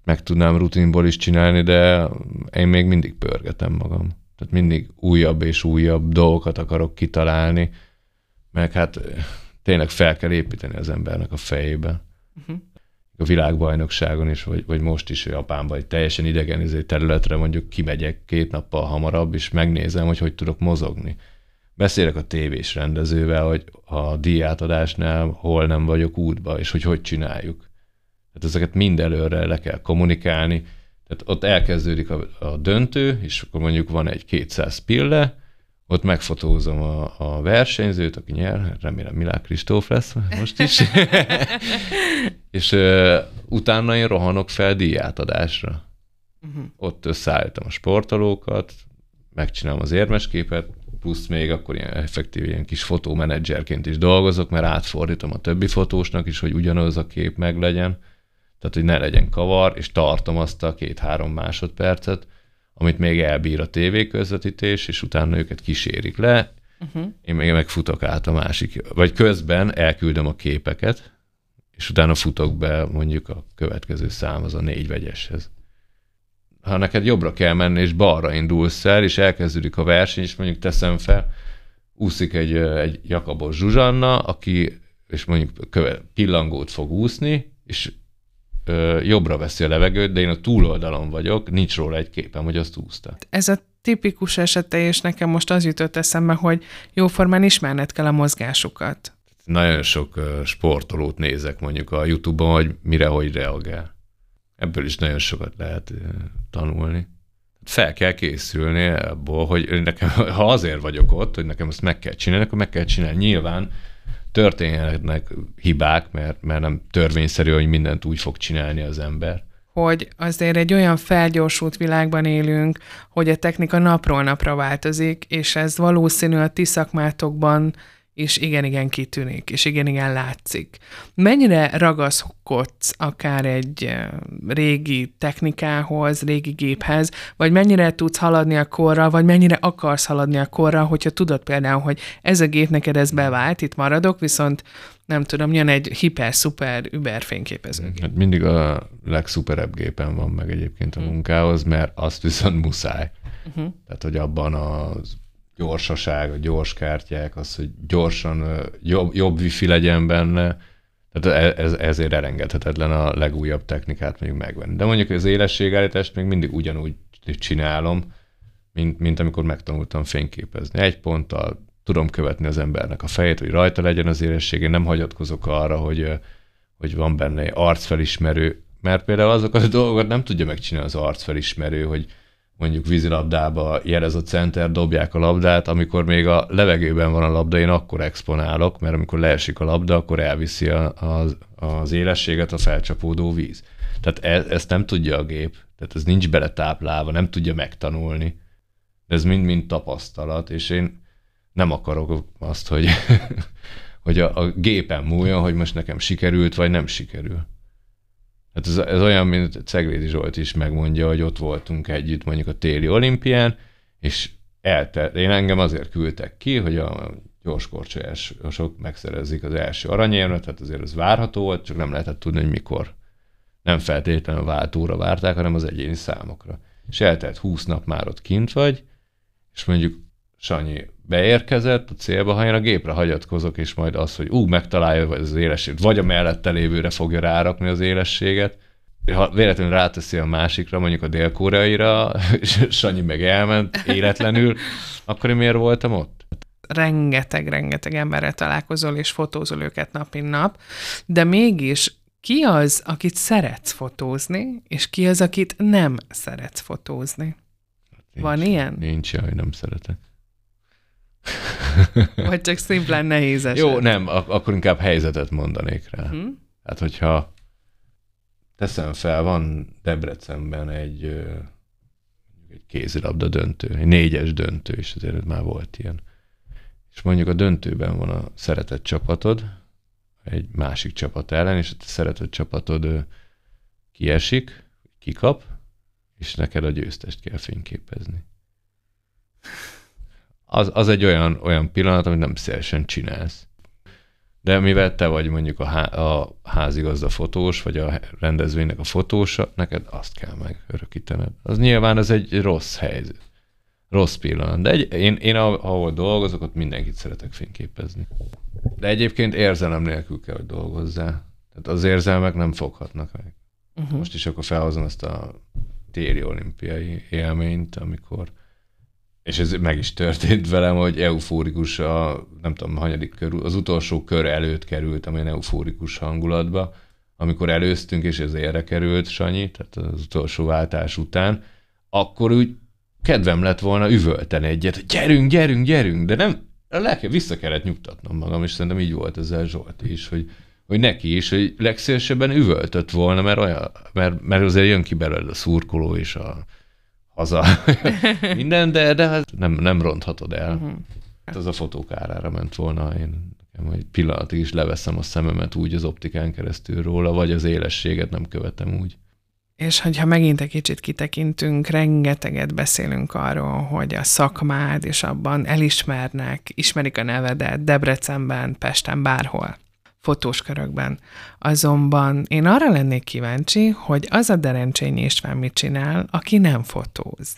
meg 0.05 0.23
tudnám 0.23 0.57
rutinból 0.57 1.07
is 1.07 1.17
csinálni, 1.17 1.63
de 1.63 2.09
én 2.57 2.69
még 2.69 2.87
mindig 2.87 3.15
pörgetem 3.15 3.73
magam. 3.73 4.09
Tehát 4.37 4.53
mindig 4.53 4.91
újabb 4.97 5.43
és 5.43 5.65
újabb 5.65 6.13
dolgokat 6.13 6.59
akarok 6.59 6.95
kitalálni, 6.95 7.71
meg 8.55 8.73
hát 8.73 9.01
tényleg 9.63 9.91
fel 9.91 10.17
kell 10.17 10.33
építeni 10.33 10.77
az 10.77 10.89
embernek 10.89 11.33
a 11.33 11.37
fejébe. 11.37 12.01
Uh-huh. 12.41 12.57
A 13.17 13.25
világbajnokságon 13.25 14.31
is, 14.31 14.45
vagy, 14.45 14.67
vagy 14.67 14.81
most 14.81 15.11
is 15.11 15.27
Japánban, 15.27 15.77
egy 15.77 15.87
teljesen 15.87 16.27
idegen 16.27 16.61
izé 16.61 16.83
területre 16.83 17.37
mondjuk 17.37 17.69
kimegyek 17.69 18.25
két 18.25 18.51
nappal 18.51 18.85
hamarabb, 18.85 19.35
és 19.35 19.51
megnézem, 19.51 20.07
hogy 20.07 20.19
hogy 20.19 20.35
tudok 20.35 20.59
mozogni. 20.59 21.17
Beszélek 21.75 22.17
a 22.17 22.27
tévés 22.27 22.75
rendezővel, 22.75 23.47
hogy 23.47 23.65
a 23.85 24.17
díjátadásnál 24.17 25.27
hol 25.27 25.67
nem 25.67 25.85
vagyok 25.85 26.19
útba, 26.19 26.59
és 26.59 26.71
hogy 26.71 26.83
hogy 26.83 27.01
csináljuk. 27.01 27.57
Tehát 28.33 28.45
ezeket 28.49 28.75
mind 28.75 29.01
előre 29.01 29.47
le 29.47 29.59
kell 29.59 29.81
kommunikálni. 29.81 30.65
Tehát 31.07 31.23
ott 31.27 31.45
elkezdődik 31.45 32.11
a, 32.11 32.29
a 32.39 32.57
döntő, 32.57 33.19
és 33.23 33.43
akkor 33.43 33.61
mondjuk 33.61 33.91
van 33.91 34.09
egy 34.09 34.25
200 34.25 34.79
pille, 34.79 35.44
ott 35.87 36.03
megfotózom 36.03 36.83
a, 36.83 37.15
a 37.19 37.43
versenyzőt, 37.43 38.17
aki 38.17 38.33
nyer, 38.33 38.77
remélem 38.81 39.15
Milák 39.15 39.43
Kristóf 39.43 39.89
lesz 39.89 40.15
most 40.39 40.61
is, 40.61 40.83
és 42.51 42.73
ö, 42.73 43.19
utána 43.49 43.97
én 43.97 44.07
rohanok 44.07 44.51
fel 44.51 44.75
díjátadásra. 44.75 45.93
Uh-huh. 46.49 46.65
Ott 46.77 47.07
összeállítom 47.07 47.67
a 47.67 47.71
sportolókat, 47.71 48.73
megcsinálom 49.35 49.81
az 49.81 49.93
érmesképet, 49.93 50.67
plusz 51.01 51.27
még 51.27 51.51
akkor 51.51 51.75
ilyen 51.75 51.93
effektív 51.93 52.45
ilyen 52.45 52.65
kis 52.65 52.83
fotómenedzserként 52.83 53.87
is 53.87 53.99
dolgozok, 53.99 54.51
mert 54.51 54.65
átfordítom 54.65 55.33
a 55.33 55.39
többi 55.39 55.67
fotósnak 55.67 56.27
is, 56.27 56.39
hogy 56.39 56.53
ugyanaz 56.53 56.97
a 56.97 57.07
kép 57.07 57.37
meglegyen, 57.37 57.99
tehát 58.59 58.75
hogy 58.75 58.85
ne 58.85 58.99
legyen 58.99 59.31
kavar, 59.31 59.73
és 59.77 59.93
tartom 59.93 60.37
azt 60.37 60.63
a 60.63 60.75
két-három 60.75 61.33
másodpercet, 61.33 62.27
amit 62.75 62.99
még 62.99 63.21
elbír 63.21 63.61
a 63.61 63.67
tévéközvetítés, 63.67 64.89
és 64.89 65.03
utána 65.03 65.39
őket 65.39 65.61
kísérik 65.61 66.17
le, 66.17 66.53
Uh-huh. 66.79 67.13
én 67.23 67.35
még 67.35 67.53
megfutok 67.53 68.03
át 68.03 68.27
a 68.27 68.33
másik, 68.33 68.89
vagy 68.95 69.13
közben 69.13 69.77
elküldöm 69.77 70.27
a 70.27 70.35
képeket, 70.35 71.13
és 71.77 71.91
utána 71.91 72.15
futok 72.15 72.57
be 72.59 72.85
mondjuk 72.85 73.29
a 73.29 73.45
következő 73.55 74.09
szám 74.09 74.43
az 74.43 74.55
a 74.55 74.61
négy 74.61 74.89
vegyeshez. 74.89 75.51
Ha 76.61 76.77
neked 76.77 77.05
jobbra 77.05 77.33
kell 77.33 77.53
menni, 77.53 77.81
és 77.81 77.93
balra 77.93 78.35
indulsz 78.35 78.85
el, 78.85 79.03
és 79.03 79.19
elkezdődik 79.19 79.77
a 79.77 79.85
verseny, 79.85 80.25
és 80.25 80.37
mondjuk 80.37 80.59
teszem 80.59 80.99
fel, 80.99 81.33
úszik 81.95 82.33
egy, 82.33 82.57
egy 82.57 83.01
Jakabos 83.03 83.57
Zsuzsanna, 83.57 84.19
aki 84.19 84.79
és 85.09 85.25
mondjuk 85.25 85.71
köve, 85.71 86.03
pillangót 86.15 86.71
fog 86.71 86.91
úszni, 86.91 87.53
és 87.65 87.93
ö, 88.65 89.01
jobbra 89.03 89.37
veszi 89.39 89.65
a 89.65 89.69
levegőt, 89.69 90.13
de 90.13 90.21
én 90.21 90.29
a 90.29 90.41
túloldalon 90.41 91.11
vagyok, 91.11 91.51
nincs 91.51 91.77
róla 91.77 91.97
egy 91.97 92.11
képem, 92.11 92.45
hogy 92.45 92.57
azt 92.57 92.77
úszta. 92.77 93.17
Ez 93.31 93.49
a 93.49 93.59
tipikus 93.83 94.39
esete, 94.39 94.79
és 94.79 95.01
nekem 95.01 95.29
most 95.29 95.51
az 95.51 95.65
jutott 95.65 95.97
eszembe, 95.97 96.33
hogy 96.35 96.65
jóformán 96.93 97.43
ismerned 97.43 97.93
kell 97.93 98.07
a 98.07 98.13
mozgásukat. 98.13 99.13
Nagyon 99.45 99.83
sok 99.83 100.21
sportolót 100.45 101.19
nézek 101.19 101.61
mondjuk 101.61 101.93
a 101.93 102.05
YouTube-on, 102.05 102.53
hogy 102.53 102.75
mire 102.83 103.07
hogy 103.07 103.33
reagál. 103.33 103.95
Ebből 104.57 104.85
is 104.85 104.97
nagyon 104.97 105.19
sokat 105.19 105.53
lehet 105.59 105.93
tanulni. 106.51 107.09
Fel 107.65 107.93
kell 107.93 108.13
készülni 108.13 108.87
abból, 108.87 109.47
hogy 109.47 109.83
nekem, 109.83 110.09
ha 110.09 110.53
azért 110.53 110.81
vagyok 110.81 111.13
ott, 111.13 111.35
hogy 111.35 111.47
nekem 111.47 111.69
ezt 111.69 111.83
meg 111.83 111.99
kell 111.99 112.13
csinálni, 112.13 112.45
akkor 112.45 112.59
meg 112.59 112.69
kell 112.69 112.85
csinálni. 112.85 113.19
Nyilván 113.19 113.71
történhetnek 114.35 115.35
hibák, 115.57 116.07
mert, 116.11 116.43
mert 116.43 116.61
nem 116.61 116.81
törvényszerű, 116.91 117.53
hogy 117.53 117.67
mindent 117.67 118.05
úgy 118.05 118.19
fog 118.19 118.37
csinálni 118.37 118.83
az 118.83 118.99
ember. 118.99 119.43
Hogy 119.73 120.09
azért 120.17 120.57
egy 120.57 120.73
olyan 120.73 120.97
felgyorsult 120.97 121.77
világban 121.77 122.25
élünk, 122.25 122.79
hogy 123.11 123.29
a 123.29 123.37
technika 123.37 123.79
napról 123.79 124.23
napra 124.23 124.55
változik, 124.55 125.25
és 125.29 125.57
ez 125.57 125.77
valószínű 125.77 126.37
a 126.37 126.49
ti 126.49 126.65
szakmátokban 126.65 127.75
és 128.15 128.37
igen-igen 128.37 128.89
kitűnik, 128.89 129.51
és 129.51 129.65
igen-igen 129.65 130.13
látszik. 130.13 130.77
Mennyire 131.15 131.71
ragaszkodsz 131.79 132.95
akár 132.97 133.45
egy 133.45 133.85
eh, 133.85 134.09
régi 134.49 135.15
technikához, 135.19 136.23
régi 136.23 136.51
géphez, 136.51 137.11
vagy 137.37 137.53
mennyire 137.53 137.95
tudsz 137.95 138.19
haladni 138.19 138.57
a 138.57 138.65
korral, 138.65 139.11
vagy 139.11 139.25
mennyire 139.25 139.59
akarsz 139.61 140.05
haladni 140.05 140.37
a 140.37 140.47
korral, 140.47 140.85
hogyha 140.85 141.11
tudod 141.11 141.43
például, 141.43 141.81
hogy 141.81 142.01
ez 142.23 142.41
a 142.41 142.47
gép 142.47 142.69
neked 142.69 142.97
ez 142.97 143.11
bevált, 143.11 143.63
itt 143.63 143.75
maradok, 143.75 144.21
viszont 144.21 144.65
nem 145.07 145.25
tudom, 145.25 145.53
jön 145.53 145.69
egy 145.69 145.87
hiper-szuper 145.87 146.85
über 146.91 147.23
fényképezőgép. 147.23 148.01
Hát 148.01 148.15
mindig 148.15 148.45
a 148.45 148.89
legszuperebb 149.05 149.75
gépen 149.75 150.15
van 150.17 150.31
meg 150.31 150.51
egyébként 150.51 150.97
a 150.97 151.01
hm. 151.01 151.07
munkához, 151.07 151.63
mert 151.63 151.93
azt 151.95 152.23
viszont 152.23 152.65
muszáj. 152.65 153.11
Uh-huh. 153.47 153.75
Tehát, 153.87 154.03
hogy 154.03 154.17
abban 154.17 154.55
az 154.55 155.17
gyorsaság, 155.57 156.33
a 156.33 156.37
gyors 156.37 156.75
kártyák, 156.75 157.37
az, 157.37 157.55
hogy 157.55 157.71
gyorsan 157.87 158.71
jobb, 158.83 159.15
jobb 159.15 159.41
wifi 159.41 159.67
legyen 159.67 160.07
benne, 160.07 160.57
tehát 161.13 161.59
ez, 161.59 161.73
ezért 161.73 162.13
elengedhetetlen 162.13 162.91
a 162.91 163.17
legújabb 163.17 163.65
technikát 163.65 164.21
mondjuk 164.21 164.43
megvenni. 164.43 164.77
De 164.77 164.85
mondjuk 164.85 165.11
az 165.11 165.25
élességállítást 165.25 166.15
még 166.15 166.25
mindig 166.25 166.55
ugyanúgy 166.55 166.95
csinálom, 167.39 168.13
mint, 168.73 168.99
mint 168.99 169.21
amikor 169.21 169.45
megtanultam 169.45 170.05
fényképezni. 170.05 170.81
Egy 170.81 170.99
ponttal 170.99 171.65
tudom 171.85 172.09
követni 172.09 172.47
az 172.47 172.59
embernek 172.59 173.03
a 173.03 173.07
fejét, 173.07 173.39
hogy 173.39 173.51
rajta 173.51 173.83
legyen 173.83 174.07
az 174.07 174.21
élesség, 174.23 174.63
én 174.63 174.71
nem 174.71 174.85
hagyatkozok 174.85 175.47
arra, 175.47 175.77
hogy, 175.77 176.13
hogy 176.79 176.95
van 176.95 177.17
benne 177.17 177.51
arcfelismerő, 177.55 178.63
mert 178.81 179.05
például 179.05 179.31
azokat 179.31 179.63
a 179.63 179.69
dolgokat 179.69 180.07
nem 180.07 180.25
tudja 180.25 180.47
megcsinálni 180.47 180.89
az 180.89 180.95
arcfelismerő, 180.95 181.85
hogy 181.85 182.07
mondjuk 182.65 182.87
vízilabdába 182.87 183.81
jelez 183.83 184.15
a 184.15 184.23
center, 184.23 184.71
dobják 184.71 185.15
a 185.15 185.19
labdát, 185.19 185.69
amikor 185.69 186.05
még 186.05 186.27
a 186.27 186.47
levegőben 186.49 187.13
van 187.13 187.23
a 187.23 187.31
labda, 187.31 187.59
én 187.59 187.69
akkor 187.69 188.01
exponálok, 188.01 188.81
mert 188.81 188.95
amikor 188.95 189.19
leesik 189.19 189.61
a 189.61 189.65
labda, 189.65 189.97
akkor 189.97 190.21
elviszi 190.21 190.69
a, 190.69 190.93
az, 190.95 191.37
az 191.57 191.93
élességet 191.93 192.53
a 192.53 192.59
felcsapódó 192.59 193.33
víz. 193.33 193.65
Tehát 194.01 194.25
ez, 194.25 194.47
ezt 194.53 194.69
nem 194.69 194.87
tudja 194.87 195.19
a 195.19 195.25
gép, 195.25 195.57
tehát 195.79 195.97
ez 195.97 196.05
nincs 196.05 196.31
beletáplálva, 196.31 197.11
nem 197.11 197.31
tudja 197.31 197.55
megtanulni. 197.55 198.41
Ez 199.07 199.25
mind-mind 199.25 199.67
tapasztalat, 199.67 200.51
és 200.51 200.71
én 200.71 201.03
nem 201.53 201.71
akarok 201.71 202.25
azt, 202.39 202.69
hogy, 202.69 202.87
hogy 204.05 204.19
a, 204.19 204.37
a 204.37 204.51
gépen 204.51 205.05
múljon, 205.05 205.41
hogy 205.41 205.55
most 205.55 205.75
nekem 205.75 205.99
sikerült, 205.99 206.55
vagy 206.55 206.71
nem 206.71 206.87
sikerül. 206.87 207.47
Hát 208.55 208.67
ez, 208.67 208.79
ez 208.79 209.01
olyan, 209.01 209.27
mint 209.27 209.67
Ceglédi 209.67 210.07
Zsolt 210.07 210.37
is 210.37 210.55
megmondja, 210.55 211.07
hogy 211.07 211.23
ott 211.23 211.39
voltunk 211.39 211.89
együtt 211.89 212.25
mondjuk 212.25 212.47
a 212.47 212.59
téli 212.59 212.89
olimpián, 212.89 213.57
és 214.01 214.31
eltelt, 214.61 215.17
én 215.17 215.31
engem 215.31 215.59
azért 215.59 215.91
küldtek 215.91 216.37
ki, 216.37 216.57
hogy 216.57 216.77
a 216.77 217.11
gyorskorcsolyások 217.43 218.79
megszerezik 218.79 219.43
az 219.43 219.55
első 219.55 219.89
aranyérmet, 219.89 220.45
tehát 220.45 220.61
azért 220.61 220.83
ez 220.83 220.95
várható 220.95 221.43
volt, 221.43 221.65
csak 221.65 221.77
nem 221.77 221.91
lehetett 221.91 222.21
tudni, 222.21 222.41
hogy 222.41 222.51
mikor. 222.51 222.95
Nem 223.63 223.79
feltétlenül 223.79 224.43
a 224.43 224.45
váltóra 224.45 224.97
várták, 224.97 225.35
hanem 225.35 225.55
az 225.55 225.65
egyéni 225.65 225.95
számokra. 225.95 226.61
És 226.89 227.01
eltelt 227.01 227.37
20 227.37 227.65
nap 227.65 227.87
már 227.87 228.09
ott 228.09 228.23
kint 228.23 228.53
vagy, 228.53 228.85
és 229.55 229.65
mondjuk 229.65 229.95
Sanyi 230.37 230.87
beérkezett 231.07 231.91
a 231.91 231.95
célba, 231.95 232.33
ha 232.33 232.47
én 232.47 232.55
a 232.55 232.61
gépre 232.61 232.93
hagyatkozok, 232.93 233.59
és 233.59 233.75
majd 233.75 233.95
az, 233.95 234.17
hogy 234.17 234.29
ú, 234.29 234.47
megtalálja 234.47 235.09
az 235.09 235.35
élességet, 235.35 235.81
vagy 235.81 235.99
a 235.99 236.03
mellette 236.03 236.51
lévőre 236.51 236.91
fogja 236.91 237.21
rárakni 237.21 237.69
az 237.69 237.81
élességet, 237.81 238.59
ha 239.13 239.31
véletlenül 239.31 239.73
ráteszi 239.73 240.17
a 240.17 240.25
másikra, 240.25 240.79
mondjuk 240.79 241.03
a 241.03 241.09
dél-koreaira, 241.09 242.13
és 242.41 242.67
Sanyi 242.71 243.01
meg 243.01 243.23
elment 243.23 243.77
életlenül, 243.87 244.57
akkor 245.05 245.31
én 245.31 245.37
miért 245.37 245.57
voltam 245.57 245.93
ott? 245.93 246.27
Rengeteg-rengeteg 246.69 247.95
emberrel 247.95 248.33
találkozol, 248.33 248.97
és 248.97 249.11
fotózol 249.11 249.63
őket 249.63 249.93
nap 249.93 250.15
mint 250.15 250.31
nap, 250.31 250.59
de 251.07 251.25
mégis 251.25 251.95
ki 252.21 252.43
az, 252.43 252.83
akit 252.87 253.15
szeretsz 253.15 253.73
fotózni, 253.73 254.63
és 254.69 254.91
ki 254.91 255.07
az, 255.07 255.21
akit 255.21 255.55
nem 255.59 255.97
szeretsz 256.09 256.61
fotózni? 256.61 257.37
Hát 257.91 258.05
nincs, 258.13 258.27
Van 258.27 258.43
ilyen? 258.43 258.77
Nincs, 258.79 259.17
hogy 259.17 259.35
nem 259.35 259.53
szeretek. 259.53 259.97
Vagy 262.15 262.41
csak 262.41 262.57
szimplán 262.57 263.07
nehéz 263.07 263.45
eset. 263.45 263.59
Jó, 263.59 263.79
nem, 263.79 264.09
ak- 264.09 264.29
akkor 264.29 264.55
inkább 264.55 264.79
helyzetet 264.79 265.31
mondanék 265.31 265.91
rá. 265.91 266.09
Hm? 266.09 266.29
Hát, 266.63 266.79
hogyha 266.79 267.35
teszem 268.57 268.93
fel, 268.93 269.23
van 269.23 269.75
Debrecenben 269.83 270.69
egy, 270.69 271.05
egy 272.51 272.67
kézilabda 272.67 273.29
döntő, 273.29 273.75
egy 273.75 273.87
négyes 273.87 274.33
döntő, 274.33 274.73
és 274.73 274.95
azért 274.95 275.25
már 275.25 275.43
volt 275.43 275.79
ilyen. 275.79 276.01
És 276.95 277.03
mondjuk 277.03 277.29
a 277.29 277.33
döntőben 277.33 277.97
van 277.97 278.09
a 278.09 278.25
szeretett 278.35 278.83
csapatod, 278.83 279.45
egy 280.25 280.49
másik 280.53 280.93
csapat 280.93 281.33
ellen, 281.33 281.57
és 281.57 281.71
a 281.71 281.75
szeretett 281.79 282.31
csapatod 282.31 283.07
kiesik, 283.93 284.65
kikap, 284.99 285.43
és 286.19 286.35
neked 286.35 286.65
a 286.65 286.71
győztest 286.71 287.21
kell 287.21 287.39
fényképezni 287.39 288.25
az, 290.55 290.71
az 290.75 290.89
egy 290.89 291.05
olyan, 291.05 291.39
olyan 291.43 291.73
pillanat, 291.73 292.07
amit 292.07 292.19
nem 292.19 292.35
szélesen 292.35 292.85
csinálsz. 292.85 293.47
De 294.41 294.59
mivel 294.59 294.95
te 294.95 295.07
vagy 295.07 295.29
mondjuk 295.29 295.61
a, 295.61 295.65
há, 295.65 295.83
a 295.83 296.39
házigazda 296.43 297.09
fotós, 297.09 297.63
vagy 297.63 297.77
a 297.77 298.01
rendezvénynek 298.21 298.79
a 298.79 298.85
fotósa, 298.85 299.53
neked 299.55 299.87
azt 299.91 300.19
kell 300.19 300.35
megörökítened. 300.43 301.31
Az 301.43 301.59
nyilván 301.59 301.99
ez 301.99 302.11
egy 302.11 302.43
rossz 302.43 302.77
helyzet. 302.77 303.21
Rossz 303.89 304.15
pillanat. 304.15 304.63
De 304.63 304.71
egy, 304.71 304.93
én, 304.93 305.15
én 305.15 305.37
ahol 305.37 305.93
dolgozok, 305.93 306.43
ott 306.43 306.55
mindenkit 306.55 306.95
szeretek 306.95 307.33
fényképezni. 307.33 308.07
De 308.77 308.89
egyébként 308.89 309.35
érzelem 309.35 309.83
nélkül 309.83 310.21
kell, 310.21 310.37
hogy 310.37 310.47
dolgozzál. 310.47 311.33
Tehát 311.49 311.69
az 311.79 311.85
érzelmek 311.85 312.35
nem 312.35 312.53
foghatnak 312.53 313.13
meg. 313.13 313.35
Uh-huh. 313.77 313.99
Most 313.99 314.15
is 314.15 314.27
akkor 314.27 314.45
felhozom 314.45 314.85
ezt 314.85 315.03
a 315.03 315.35
téli 315.91 316.23
olimpiai 316.23 317.03
élményt, 317.11 317.77
amikor 317.77 318.29
és 319.25 319.39
ez 319.39 319.53
meg 319.53 319.79
is 319.79 319.93
történt 319.93 320.49
velem, 320.49 320.77
hogy 320.77 321.01
eufórikus 321.01 321.79
a, 321.79 322.27
nem 322.43 322.55
tudom, 322.55 322.77
hanyadik 322.77 323.15
körül, 323.15 323.45
az 323.45 323.55
utolsó 323.55 324.05
kör 324.05 324.27
előtt 324.27 324.65
került, 324.65 325.07
amilyen 325.07 325.27
eufórikus 325.27 325.99
hangulatba, 325.99 326.75
amikor 327.17 327.49
előztünk, 327.49 328.03
és 328.03 328.19
ez 328.19 328.35
érre 328.35 328.65
került 328.65 329.09
Sanyi, 329.09 329.51
tehát 329.51 329.93
az 329.93 330.01
utolsó 330.01 330.45
váltás 330.45 330.99
után, 330.99 331.43
akkor 331.91 332.33
úgy 332.33 332.57
kedvem 333.03 333.43
lett 333.43 333.61
volna 333.61 333.91
üvölteni 333.91 334.47
egyet, 334.47 334.75
hogy 334.75 334.87
gyerünk, 334.87 335.31
gyerünk, 335.31 335.67
gyerünk, 335.67 336.07
de 336.07 336.15
nem, 336.15 336.49
le, 336.69 336.99
vissza 337.11 337.39
kellett 337.39 337.65
nyugtatnom 337.65 338.17
magam, 338.17 338.43
és 338.43 338.51
szerintem 338.53 338.81
így 338.81 338.93
volt 338.93 339.19
ezzel 339.19 339.47
Zsolt 339.47 339.83
is, 339.87 340.09
hogy, 340.09 340.31
hogy 340.67 340.81
neki 340.81 341.17
is, 341.17 341.31
hogy 341.31 341.55
legszélesebben 341.59 342.31
üvöltött 342.31 342.91
volna, 342.91 343.23
mert, 343.23 343.39
olyan, 343.39 343.71
mert, 343.93 344.21
mert 344.23 344.43
azért 344.43 344.67
jön 344.67 344.83
ki 344.83 344.95
belőle 344.95 345.31
a 345.31 345.35
szurkoló 345.35 345.97
és 345.97 346.17
a, 346.17 346.45
haza 347.15 347.45
minden, 348.37 348.73
de, 348.73 348.95
de 348.95 349.09
hát 349.09 349.33
nem, 349.39 349.53
nem 349.53 349.83
ronthatod 349.83 350.33
el. 350.33 350.55
Uh-huh. 350.55 350.73
Hát 351.25 351.37
az 351.37 351.47
a 351.47 351.53
fotók 351.53 351.93
árára 351.93 352.31
ment 352.31 352.55
volna, 352.55 352.95
én 352.95 353.37
nekem 353.53 353.73
egy 353.73 353.87
pillanatig 353.91 354.39
is 354.39 354.53
leveszem 354.53 354.99
a 354.99 355.03
szememet 355.03 355.55
úgy 355.55 355.75
az 355.75 355.85
optikán 355.85 356.33
keresztül 356.33 356.83
róla, 356.83 357.13
vagy 357.13 357.31
az 357.33 357.45
élességet 357.45 358.11
nem 358.11 358.29
követem 358.29 358.79
úgy. 358.81 358.97
És 359.57 359.81
hogyha 359.81 360.07
megint 360.07 360.41
egy 360.41 360.49
kicsit 360.49 360.81
kitekintünk, 360.81 361.67
rengeteget 361.67 362.55
beszélünk 362.55 363.15
arról, 363.15 363.63
hogy 363.63 363.95
a 363.95 364.03
szakmád, 364.03 364.85
és 364.85 365.03
abban 365.03 365.47
elismernek, 365.47 366.51
ismerik 366.55 366.99
a 366.99 367.03
nevedet 367.03 367.65
Debrecenben, 367.65 368.57
Pesten, 368.59 369.03
bárhol 369.03 369.57
fotós 370.05 370.43
körökben. 370.43 370.99
Azonban 371.39 372.25
én 372.29 372.47
arra 372.47 372.71
lennék 372.71 373.05
kíváncsi, 373.05 373.69
hogy 373.69 374.07
az 374.11 374.31
a 374.31 374.37
Derencsényi 374.37 375.05
István 375.05 375.37
mit 375.37 375.55
csinál, 375.55 376.07
aki 376.11 376.39
nem 376.39 376.63
fotóz. 376.63 377.37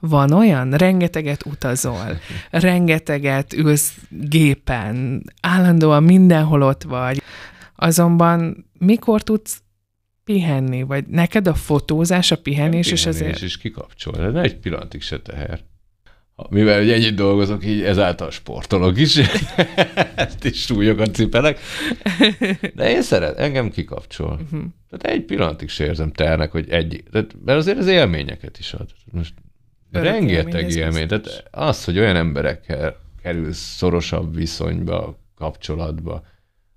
Van 0.00 0.32
olyan, 0.32 0.70
rengeteget 0.70 1.46
utazol, 1.46 2.18
rengeteget 2.50 3.52
ülsz 3.52 3.94
gépen, 4.10 5.22
állandóan 5.40 6.02
mindenhol 6.02 6.62
ott 6.62 6.82
vagy, 6.82 7.22
azonban 7.76 8.68
mikor 8.78 9.22
tudsz 9.22 9.60
pihenni, 10.24 10.82
vagy 10.82 11.06
neked 11.06 11.46
a 11.46 11.54
fotózás, 11.54 12.30
a 12.30 12.36
pihenés, 12.36 12.90
és 12.90 13.06
ezért... 13.06 13.42
is 13.42 13.58
kikapcsol, 13.58 14.30
de 14.32 14.40
egy 14.40 14.58
pillanatig 14.58 15.02
se 15.02 15.20
teher. 15.20 15.60
Mivel 16.48 16.78
hogy 16.78 16.90
ennyit 16.90 17.14
dolgozok, 17.14 17.64
így 17.64 17.82
ezáltal 17.82 18.30
sportolok 18.30 18.98
is, 18.98 19.16
ezt 20.14 20.44
is 20.44 20.62
súlyokat 20.62 21.14
cipelek, 21.14 21.58
de 22.74 22.90
én 22.90 23.02
szeret, 23.02 23.38
engem 23.38 23.70
kikapcsol. 23.70 24.32
Uh-huh. 24.32 24.64
Tehát 24.90 25.16
egy 25.16 25.24
pillanatig 25.24 25.68
se 25.68 25.84
érzem 25.84 26.12
ternek, 26.12 26.50
hogy 26.50 26.70
egy, 26.70 27.02
tehát, 27.10 27.36
mert 27.44 27.58
azért 27.58 27.78
az 27.78 27.86
élményeket 27.86 28.58
is 28.58 28.72
ad. 28.72 28.90
Most 29.12 29.34
Örök 29.92 30.12
rengeteg 30.12 30.70
élmény, 30.70 31.08
tehát 31.08 31.48
az, 31.50 31.84
hogy 31.84 31.98
olyan 31.98 32.16
emberekkel 32.16 32.96
kerülsz 33.22 33.74
szorosabb 33.76 34.34
viszonyba, 34.34 35.18
kapcsolatba, 35.34 36.24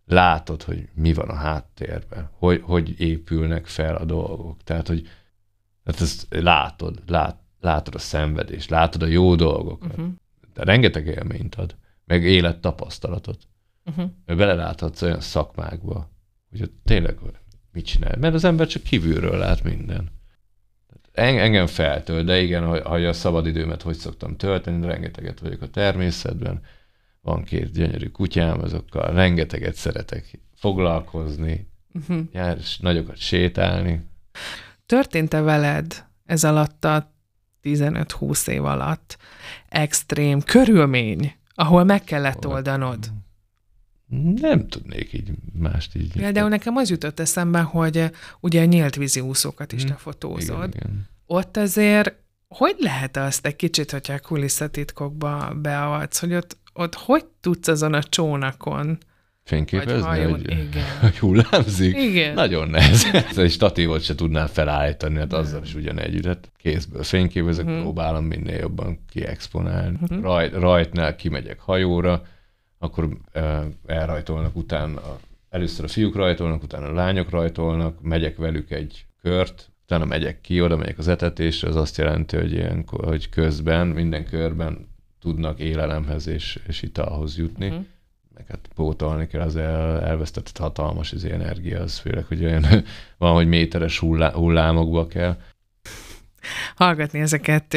látod, 0.05 0.63
hogy 0.63 0.87
mi 0.93 1.13
van 1.13 1.29
a 1.29 1.35
háttérben, 1.35 2.29
hogy, 2.37 2.61
hogy 2.63 2.99
épülnek 2.99 3.67
fel 3.67 3.95
a 3.95 4.05
dolgok. 4.05 4.63
Tehát, 4.63 4.87
hogy 4.87 5.07
tehát 5.83 6.01
ezt 6.01 6.27
látod, 6.29 7.01
lát, 7.07 7.38
látod 7.59 7.95
a 7.95 7.99
szenvedést, 7.99 8.69
látod 8.69 9.01
a 9.01 9.05
jó 9.05 9.35
dolgokat. 9.35 9.91
Uh-huh. 9.91 10.13
De 10.53 10.63
rengeteg 10.63 11.07
élményt 11.07 11.55
ad, 11.55 11.75
meg 12.05 12.23
élettapasztalatot. 12.23 13.47
Uh-huh. 13.85 14.09
Beleláthatsz 14.25 15.01
olyan 15.01 15.19
szakmákba, 15.19 16.09
hogy 16.49 16.71
tényleg 16.83 17.17
mit 17.71 17.85
csinál. 17.85 18.15
Mert 18.19 18.33
az 18.33 18.43
ember 18.43 18.67
csak 18.67 18.83
kívülről 18.83 19.37
lát 19.37 19.63
minden. 19.63 20.09
Engem 21.11 21.67
feltölt, 21.67 22.25
de 22.25 22.41
igen, 22.41 22.65
hogy, 22.65 23.05
a 23.05 23.13
szabadidőmet 23.13 23.81
hogy 23.81 23.95
szoktam 23.95 24.35
tölteni, 24.35 24.85
rengeteget 24.85 25.39
vagyok 25.39 25.61
a 25.61 25.69
természetben, 25.69 26.61
van 27.21 27.43
két 27.43 27.71
gyönyörű 27.71 28.07
kutyám, 28.07 28.61
azokkal 28.61 29.13
rengeteget 29.13 29.75
szeretek 29.75 30.39
foglalkozni, 30.55 31.69
uh-huh. 31.93 32.19
jár, 32.31 32.57
nagyokat 32.79 33.17
sétálni. 33.17 34.07
Történt-e 34.85 35.41
veled 35.41 36.05
ez 36.25 36.43
alatt 36.43 36.85
a 36.85 37.13
15-20 37.63 38.47
év 38.47 38.65
alatt 38.65 39.17
extrém 39.69 40.41
körülmény, 40.41 41.35
ahol 41.53 41.83
meg 41.83 42.03
kellett 42.03 42.47
oldanod? 42.47 43.11
Nem 44.35 44.67
tudnék 44.67 45.13
így 45.13 45.31
mást 45.53 45.95
így. 45.95 46.11
Például 46.11 46.49
nekem 46.49 46.75
az 46.75 46.89
jutott 46.89 47.19
eszembe, 47.19 47.59
hogy 47.59 48.11
ugye 48.39 48.61
a 48.61 48.65
nyílt 48.65 48.95
vízi 48.95 49.19
úszókat 49.19 49.71
is 49.71 49.81
hm. 49.81 49.87
te 49.87 49.93
fotózod. 49.93 50.57
Igen, 50.57 50.71
igen. 50.75 51.07
Ott 51.25 51.57
azért 51.57 52.15
hogy 52.47 52.75
lehet 52.79 53.17
azt 53.17 53.45
egy 53.45 53.55
kicsit, 53.55 53.91
hogyha 53.91 54.13
a 54.13 54.19
kulisszatitkokba 54.19 55.53
beavatsz, 55.61 56.19
hogy 56.19 56.33
ott 56.33 56.57
ott 56.73 56.95
hogy 56.95 57.25
tudsz 57.41 57.67
azon 57.67 57.93
a 57.93 58.03
csónakon 58.03 58.97
Fényképezni, 59.49 60.07
hajón, 60.07 60.31
hogy, 60.31 60.51
igen. 60.51 60.83
hogy 61.01 61.19
hullámzik? 61.19 61.97
Igen. 61.97 62.33
Nagyon 62.33 62.69
nehéz. 62.69 63.05
egy 63.37 63.51
statívot 63.51 64.01
se 64.01 64.15
tudnám 64.15 64.47
felállítani, 64.47 65.17
hát 65.17 65.33
azzal 65.33 65.61
is 65.63 65.75
ugyanegy, 65.75 66.25
hát 66.25 66.51
kézből 66.57 67.03
fényképezek, 67.03 67.65
uh-huh. 67.65 67.81
próbálom 67.81 68.25
minél 68.25 68.57
jobban 68.57 68.99
kiexponálni. 69.09 69.97
Uh-huh. 70.01 70.21
Rajt, 70.21 70.53
rajtnál 70.53 71.15
kimegyek 71.15 71.59
hajóra, 71.59 72.21
akkor 72.79 73.03
uh, 73.03 73.65
elrajtolnak 73.85 74.55
utána, 74.55 75.01
először 75.49 75.85
a 75.85 75.87
fiúk 75.87 76.15
rajtolnak, 76.15 76.63
utána 76.63 76.85
a 76.87 76.93
lányok 76.93 77.29
rajtolnak, 77.29 78.01
megyek 78.01 78.37
velük 78.37 78.71
egy 78.71 79.05
kört, 79.21 79.69
utána 79.83 80.05
megyek 80.05 80.41
ki, 80.41 80.61
oda 80.61 80.75
megyek 80.75 80.97
az 80.97 81.07
etetésre, 81.07 81.67
az 81.67 81.75
azt 81.75 81.97
jelenti, 81.97 82.35
hogy, 82.35 82.51
ilyen, 82.51 82.83
hogy 82.87 83.29
közben, 83.29 83.87
minden 83.87 84.25
körben 84.25 84.87
tudnak 85.19 85.59
élelemhez 85.59 86.27
és, 86.27 86.59
és 86.67 86.81
italhoz 86.81 87.37
jutni. 87.37 87.67
Uh-huh. 87.67 87.85
Hát 88.47 88.69
pótolni 88.75 89.27
kell 89.27 89.41
az 89.41 89.55
el, 89.55 90.01
elvesztett 90.01 90.57
hatalmas 90.57 91.11
az 91.11 91.25
energia, 91.25 91.81
az 91.81 91.97
főleg, 91.97 92.25
hogy 92.25 92.43
olyan 92.45 92.65
van, 93.17 93.33
hogy 93.33 93.47
méteres 93.47 93.99
hullá, 93.99 94.31
hullámokba 94.31 95.07
kell. 95.07 95.37
Hallgatni 96.75 97.19
ezeket 97.19 97.73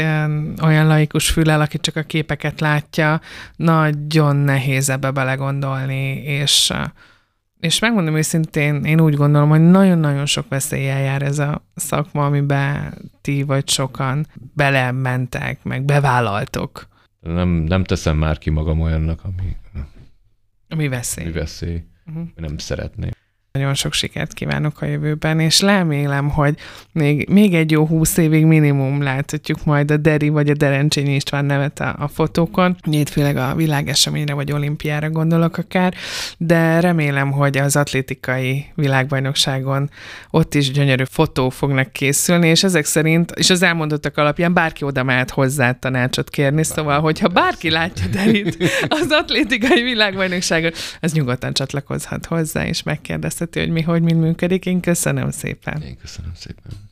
olyan 0.63 0.87
laikus 0.87 1.31
fülel, 1.31 1.61
aki 1.61 1.79
csak 1.79 1.97
a 1.97 2.03
képeket 2.03 2.61
látja, 2.61 3.21
nagyon 3.57 4.37
nehéz 4.37 4.89
ebbe 4.89 5.11
belegondolni, 5.11 6.23
és 6.25 6.73
és 7.61 7.79
megmondom 7.79 8.17
őszintén, 8.17 8.85
én 8.85 9.01
úgy 9.01 9.15
gondolom, 9.15 9.49
hogy 9.49 9.61
nagyon-nagyon 9.61 10.27
sok 10.27 10.49
veszéllyel 10.49 11.01
jár 11.01 11.23
ez 11.23 11.39
a 11.39 11.65
szakma, 11.75 12.25
amiben 12.25 12.95
ti 13.21 13.43
vagy 13.43 13.69
sokan 13.69 14.27
belementek, 14.55 15.63
meg 15.63 15.85
bevállaltok 15.85 16.91
nem, 17.23 17.49
nem 17.49 17.85
teszem 17.85 18.17
már 18.17 18.39
ki 18.39 18.51
magam 18.51 18.81
olyannak, 18.81 19.21
ami, 19.25 19.57
ami 20.73 20.89
veszély. 20.89 21.25
Ami 21.25 21.33
veszély. 21.33 21.85
Uh-huh. 22.07 22.29
Nem 22.35 22.59
szeretném. 22.59 23.11
Nagyon 23.53 23.75
sok 23.75 23.93
sikert 23.93 24.33
kívánok 24.33 24.81
a 24.81 24.87
jövőben, 24.87 25.41
és 25.41 25.61
remélem, 25.61 26.29
hogy 26.31 26.55
még, 26.93 27.29
még 27.29 27.55
egy 27.55 27.71
jó 27.71 27.87
húsz 27.87 28.17
évig 28.17 28.45
minimum 28.45 29.03
láthatjuk 29.03 29.65
majd 29.65 29.91
a 29.91 29.97
Deri 29.97 30.29
vagy 30.29 30.51
a 30.51 30.55
Derencsényi 30.55 31.15
István 31.15 31.45
nevet 31.45 31.81
a, 31.81 31.97
a 31.99 32.09
fotókon. 32.09 32.77
Nyit 32.85 33.11
főleg 33.11 33.37
a 33.37 33.55
világeseményre 33.55 34.35
vagy 34.35 34.53
olimpiára 34.53 35.11
gondolok 35.11 35.57
akár, 35.57 35.95
de 36.39 36.81
remélem, 36.81 37.31
hogy 37.31 37.59
az 37.59 37.77
atlétikai 37.77 38.67
világbajnokságon 38.75 39.91
ott 40.31 40.55
is 40.55 40.71
gyönyörű 40.71 41.05
fotó 41.11 41.49
fognak 41.49 41.93
készülni, 41.93 42.49
és 42.49 42.65
ezek 42.65 42.85
szerint, 42.85 43.31
és 43.31 43.51
az 43.51 43.63
elmondottak 43.63 44.17
alapján 44.17 44.53
bárki 44.53 44.85
oda 44.85 45.03
mehet 45.03 45.31
hozzá 45.31 45.73
tanácsot 45.73 46.31
kérni, 46.31 46.65
szóval, 46.65 47.01
hogyha 47.01 47.29
bárki 47.29 47.71
látja 47.71 48.07
Derit 48.07 48.57
az 49.01 49.11
atlétikai 49.11 49.83
világbajnokságon, 49.83 50.71
az 51.01 51.13
nyugodtan 51.13 51.53
csatlakozhat 51.53 52.27
hozzá, 52.27 52.67
és 52.67 52.83
megkérdezhet 52.83 53.41
megtisztelteti, 53.43 53.61
hogy 53.61 53.71
mi 53.71 53.83
hogy 53.83 54.03
mind 54.03 54.21
működik. 54.21 54.67
Én 54.67 54.81
köszönöm 54.81 55.31
szépen. 55.31 55.83
Én 55.83 55.97
köszönöm 55.97 56.33
szépen. 56.35 56.92